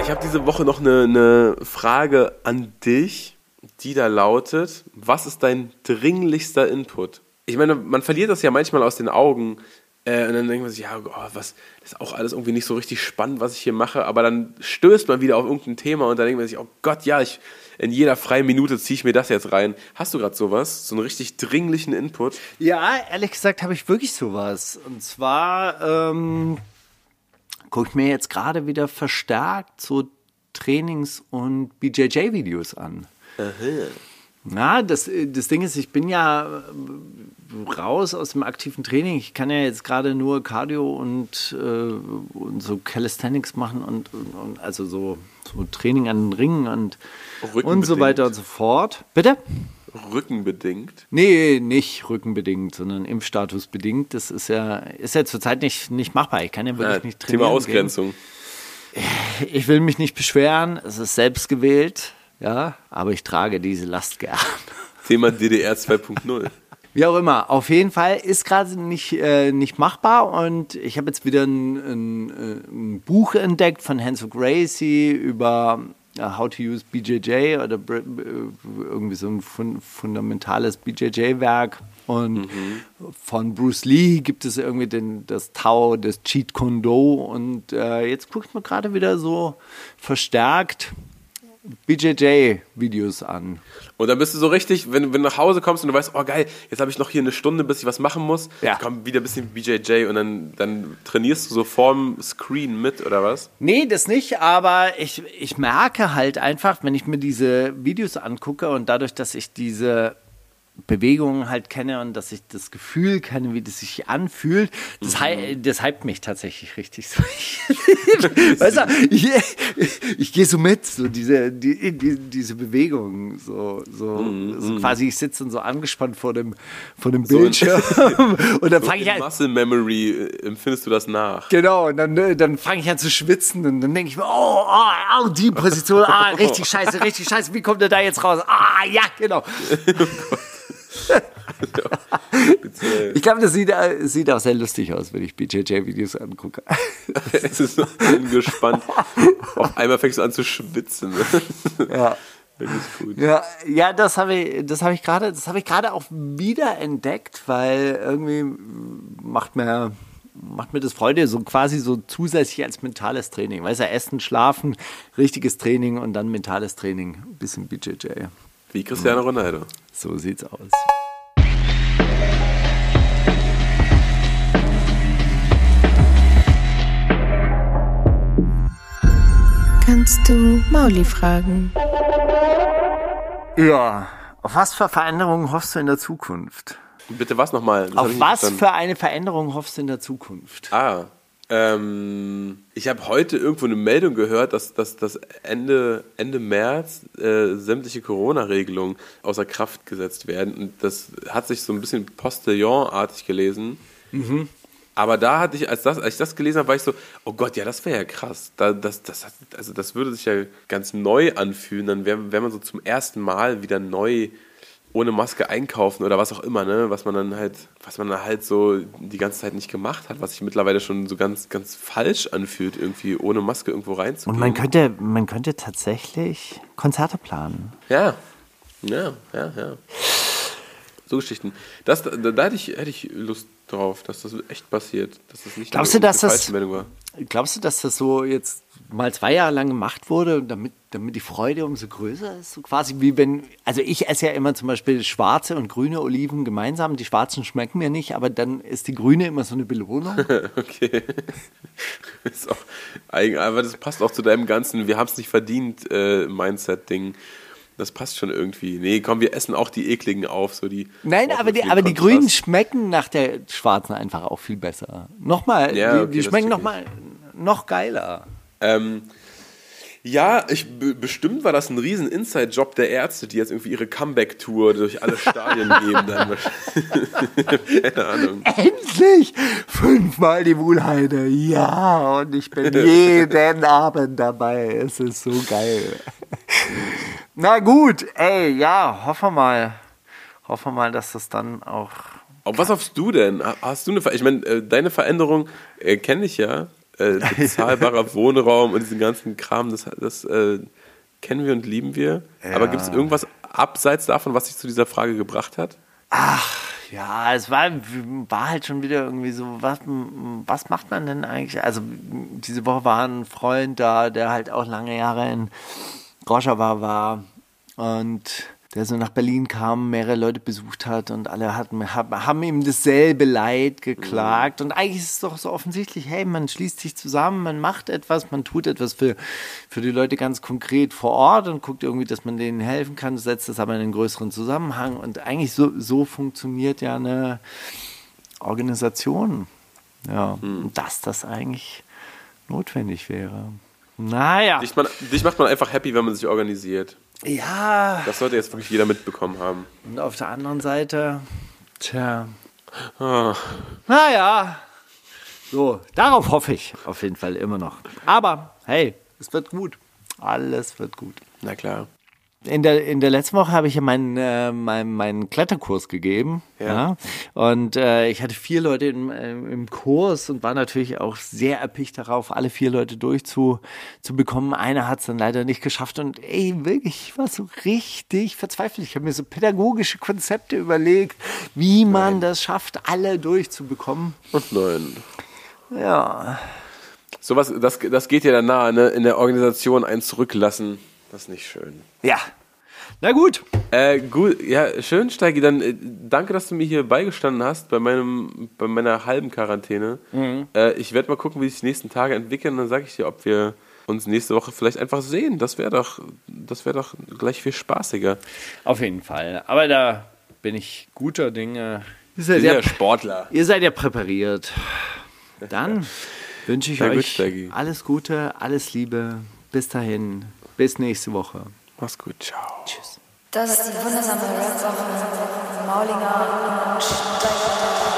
[0.00, 3.36] Ich habe diese Woche noch eine, eine Frage an dich,
[3.80, 7.22] die da lautet: Was ist dein dringlichster Input?
[7.46, 9.58] Ich meine, man verliert das ja manchmal aus den Augen.
[10.06, 12.64] Äh, und dann denkt man sich, ja, oh, was, das ist auch alles irgendwie nicht
[12.64, 14.04] so richtig spannend, was ich hier mache.
[14.04, 17.04] Aber dann stößt man wieder auf irgendein Thema und dann denkt man sich, oh Gott,
[17.04, 17.40] ja, ich,
[17.78, 19.74] in jeder freien Minute ziehe ich mir das jetzt rein.
[19.96, 20.86] Hast du gerade sowas?
[20.86, 22.36] So einen richtig dringlichen Input?
[22.60, 24.78] Ja, ehrlich gesagt habe ich wirklich sowas.
[24.84, 25.80] Und zwar
[26.10, 26.58] ähm,
[27.70, 30.08] gucke ich mir jetzt gerade wieder verstärkt so
[30.52, 33.06] Trainings- und BJJ-Videos an.
[34.48, 39.16] Na, das, das Ding ist, ich bin ja äh, raus aus dem aktiven Training.
[39.16, 44.34] Ich kann ja jetzt gerade nur Cardio und, äh, und so Calisthenics machen und, und,
[44.34, 45.18] und also so,
[45.52, 46.98] so Training an den Ringen und,
[47.62, 49.04] und so weiter und so fort.
[49.14, 49.36] Bitte?
[50.12, 51.06] Rückenbedingt.
[51.10, 54.14] Nee, nicht rückenbedingt, sondern Impfstatus bedingt.
[54.14, 56.44] Das ist ja, ist ja zurzeit nicht, nicht machbar.
[56.44, 57.40] Ich kann ja wirklich Ja, nicht trainieren.
[57.40, 58.14] Thema Ausgrenzung.
[58.92, 59.04] Gehen.
[59.52, 60.78] Ich will mich nicht beschweren.
[60.82, 62.12] Es ist selbst gewählt.
[62.40, 64.38] Ja, aber ich trage diese Last gern.
[65.06, 66.50] Thema DDR 2.0.
[66.92, 71.08] Wie auch immer, auf jeden Fall ist gerade nicht, äh, nicht machbar und ich habe
[71.08, 75.84] jetzt wieder ein, ein, ein Buch entdeckt von Hansel Gracie über
[76.16, 78.02] äh, How to Use BJJ oder äh,
[78.78, 81.82] irgendwie so ein fun fundamentales BJJ-Werk.
[82.06, 82.48] Und
[83.20, 87.14] von Bruce Lee gibt es irgendwie den, das Tao, das Cheat Kondo.
[87.14, 89.56] Und äh, jetzt guckt man gerade wieder so
[89.96, 90.92] verstärkt
[91.86, 93.60] BJJ-Videos an.
[93.96, 96.12] Und dann bist du so richtig, wenn, wenn du nach Hause kommst und du weißt,
[96.14, 98.48] oh geil, jetzt habe ich noch hier eine Stunde, bis ich was machen muss.
[98.62, 98.78] Ja.
[98.80, 103.22] Komm, wieder ein bisschen BJJ und dann, dann trainierst du so vorm Screen mit oder
[103.22, 103.50] was?
[103.58, 108.68] Nee, das nicht, aber ich, ich merke halt einfach, wenn ich mir diese Videos angucke
[108.70, 110.16] und dadurch, dass ich diese
[110.86, 114.70] Bewegungen halt kenne und dass ich das Gefühl kenne, wie das sich anfühlt,
[115.00, 117.22] das, hy das hypt mich tatsächlich richtig so.
[117.22, 119.28] weißt du, ich,
[120.18, 124.24] ich gehe so mit, so diese, die, die, diese Bewegungen, so, so,
[124.58, 126.54] so quasi, ich sitze dann so angespannt vor dem,
[126.98, 127.82] vor dem So Bildschirm
[128.60, 131.48] und dann So fange ich in halt, Muscle Memory äh, empfindest du das nach.
[131.48, 134.24] Genau, und dann, äh, dann fange ich an zu schwitzen und dann denke ich mir,
[134.24, 138.22] oh, oh, oh, die Position, ah, richtig scheiße, richtig scheiße, wie kommt der da jetzt
[138.22, 138.42] raus?
[138.46, 139.42] Ah, ja, genau.
[142.32, 143.12] Speziell.
[143.14, 146.62] Ich glaube, das sieht, äh, sieht auch sehr lustig aus, wenn ich BJJ-Videos angucke.
[147.32, 148.82] Es ist so angespannt.
[149.54, 151.14] Auf einmal fängst du an zu schwitzen.
[151.90, 152.16] Ja.
[152.58, 153.18] Wirklich gut.
[153.18, 156.78] Ja, ja, das habe ich, das habe ich gerade, das habe ich gerade auch wieder
[156.78, 158.44] entdeckt, weil irgendwie
[159.22, 159.92] macht mir,
[160.32, 163.62] macht mir das Freude, so quasi so zusätzlich als mentales Training.
[163.62, 164.76] Weißt du, Essen, Schlafen,
[165.18, 168.28] richtiges Training und dann mentales Training, ein bisschen BJJ.
[168.72, 169.66] Wie Cristiano Ronaldo.
[169.92, 170.70] So sieht's aus.
[179.84, 181.72] Kannst du Mauli fragen?
[183.56, 184.08] Ja.
[184.42, 186.78] Auf was für Veränderungen hoffst du in der Zukunft?
[187.08, 187.86] Bitte was nochmal?
[187.86, 188.58] Das hab ich Auf nicht was verstanden.
[188.58, 190.72] für eine Veränderung hoffst du in der Zukunft?
[190.72, 191.06] Ah,
[191.48, 197.54] ähm, ich habe heute irgendwo eine Meldung gehört, dass, dass, dass Ende, Ende März äh,
[197.54, 200.54] sämtliche Corona-Regelungen außer Kraft gesetzt werden.
[200.54, 203.78] Und das hat sich so ein bisschen Postillon-artig gelesen.
[204.96, 206.94] Aber da hatte ich, als, das, als ich das gelesen habe, war ich so,
[207.24, 208.50] oh Gott, ja, das wäre ja krass.
[208.56, 209.26] Da, das, das,
[209.56, 211.86] also das würde sich ja ganz neu anfühlen.
[211.86, 214.30] Dann wäre wär man so zum ersten Mal wieder neu
[214.96, 216.88] ohne Maske einkaufen oder was auch immer, ne?
[216.88, 220.22] Was man dann halt, was man dann halt so die ganze Zeit nicht gemacht hat,
[220.22, 224.34] was sich mittlerweile schon so ganz, ganz falsch anfühlt, irgendwie ohne Maske irgendwo reinzugehen.
[224.34, 227.74] Und man könnte, man könnte tatsächlich Konzerte planen.
[227.90, 228.14] Ja,
[228.80, 229.76] ja, ja, ja.
[231.04, 231.52] So Geschichten.
[231.84, 235.18] Das, da, da hätte, ich, hätte ich Lust drauf, dass das echt passiert.
[235.28, 236.52] Dass das nicht Glaubst du, dass das-.
[237.28, 241.20] Glaubst du, dass das so jetzt mal zwei Jahre lang gemacht wurde, damit, damit die
[241.20, 242.52] Freude umso größer ist?
[242.52, 246.44] So quasi wie wenn, also ich esse ja immer zum Beispiel schwarze und grüne Oliven
[246.44, 246.96] gemeinsam.
[246.96, 250.16] Die schwarzen schmecken mir nicht, aber dann ist die grüne immer so eine Belohnung.
[250.56, 251.02] Okay.
[252.24, 252.56] ist auch
[253.10, 257.14] aber das passt auch zu deinem ganzen Wir haben es nicht verdient äh, Mindset-Ding.
[257.78, 258.78] Das passt schon irgendwie.
[258.78, 260.54] Nee, komm, wir essen auch die ekligen auf.
[260.54, 264.56] So die Nein, aber die, aber die grünen schmecken nach der schwarzen einfach auch viel
[264.56, 265.08] besser.
[265.18, 266.84] Nochmal, Ja, die, okay, die schmecken nochmal
[267.34, 268.26] noch geiler.
[268.60, 269.02] Ähm,
[270.06, 273.86] ja, ich, be- bestimmt war das ein riesen Inside-Job der Ärzte, die jetzt irgendwie ihre
[273.86, 276.06] Comeback-Tour durch alle Stadien geben.
[276.06, 276.36] Dann.
[277.82, 278.42] Keine Ahnung.
[278.44, 279.34] Endlich!
[279.66, 281.26] Fünfmal die Wuhlheide.
[281.26, 284.74] Ja, und ich bin jeden Abend dabei.
[284.84, 285.82] Es ist so geil.
[287.34, 289.74] Na gut, ey, ja, hoffen wir mal.
[290.48, 291.90] Hoffen wir mal, dass das dann auch.
[292.44, 293.42] Auf was hoffst du denn?
[293.44, 295.48] Ha- Hast du eine Ver Ich meine, äh, deine Veränderung
[295.80, 296.68] äh, kenne ich ja.
[296.98, 300.60] Äh, bezahlbarer Wohnraum und diesen ganzen Kram, das, das äh,
[301.20, 302.22] kennen wir und lieben wir.
[302.54, 305.76] Aber gibt es irgendwas abseits davon, was dich zu dieser Frage gebracht hat?
[306.90, 307.70] Ja, es war,
[308.28, 311.62] war halt schon wieder irgendwie so, was, was macht man denn eigentlich?
[311.62, 315.50] Also, diese Woche war ein Freund da, der halt auch lange Jahre in
[316.28, 317.24] Rojava war
[317.76, 318.44] und
[318.76, 323.24] der so nach Berlin kam, mehrere Leute besucht hat und alle hatten, haben ihm dasselbe
[323.24, 324.60] Leid geklagt.
[324.60, 328.30] Und eigentlich ist es doch so offensichtlich, hey, man schließt sich zusammen, man macht etwas,
[328.30, 329.16] man tut etwas für,
[329.70, 333.16] für die Leute ganz konkret vor Ort und guckt irgendwie, dass man denen helfen kann,
[333.16, 334.98] setzt das aber in einen größeren Zusammenhang.
[334.98, 337.40] Und eigentlich so, so funktioniert ja eine
[338.40, 339.46] Organisation.
[340.06, 341.82] Ja, und dass das eigentlich
[342.48, 343.48] notwendig wäre.
[343.96, 344.58] Naja.
[344.58, 346.98] Dich, man, dich macht man einfach happy, wenn man sich organisiert.
[347.24, 348.02] Ja.
[348.04, 349.66] Das sollte jetzt wirklich jeder mitbekommen haben.
[349.84, 351.20] Und auf der anderen Seite,
[351.78, 352.28] tja.
[352.98, 353.34] Ah.
[353.86, 354.58] Naja.
[355.50, 357.78] So, darauf hoffe ich auf jeden Fall immer noch.
[358.04, 359.78] Aber hey, es wird gut.
[360.18, 361.14] Alles wird gut.
[361.42, 361.86] Na klar.
[362.44, 366.42] In der, in der letzten Woche habe ich ja meinen, äh, meinen, meinen Kletterkurs gegeben.
[366.60, 366.66] Ja.
[366.66, 366.96] Ja.
[367.34, 371.58] Und äh, ich hatte vier Leute im, äh, im Kurs und war natürlich auch sehr
[371.58, 373.60] erpicht darauf, alle vier Leute durchzubekommen.
[374.02, 374.54] Zu bekommen.
[374.54, 375.98] Einer hat es dann leider nicht geschafft.
[375.98, 378.86] Und ey, wirklich, ich war so richtig verzweifelt.
[378.86, 381.16] Ich habe mir so pädagogische Konzepte überlegt,
[381.54, 384.14] wie man das schafft, alle durchzubekommen.
[384.30, 384.96] Und neun.
[385.70, 386.38] Ja.
[387.20, 388.88] Sowas, das, das geht ja dann nahe, ne?
[388.88, 390.78] In der Organisation einen zurücklassen.
[391.10, 391.80] Das ist nicht schön.
[392.02, 392.18] Ja.
[393.00, 393.42] Na gut.
[393.70, 395.40] Äh, gut, ja, schön, Steigi.
[395.40, 399.98] Dann äh, danke, dass du mir hier beigestanden hast bei, meinem, bei meiner halben Quarantäne.
[400.54, 402.56] Äh, ich werde mal gucken, wie sich die nächsten Tage entwickeln.
[402.56, 403.54] Dann sage ich dir, ob wir
[403.86, 405.38] uns nächste Woche vielleicht einfach sehen.
[405.38, 408.18] Das wäre doch, das wäre doch gleich viel spaßiger.
[408.64, 409.42] Auf jeden Fall.
[409.46, 410.06] Aber da
[410.42, 411.82] bin ich guter Dinge.
[412.16, 413.28] Ihr seid, ja, Sportler.
[413.30, 414.52] ihr seid ja präpariert.
[415.48, 415.86] Dann
[416.46, 417.50] wünsche ich Na gut, euch Steigi.
[417.52, 419.18] alles Gute, alles Liebe.
[419.52, 420.24] Bis dahin.
[420.56, 421.42] Bis nächste Woche.
[421.78, 422.40] Mach's gut, ciao.
[423.30, 427.95] Das ist die wundersame Rap-Woche Maulinger und Steiger.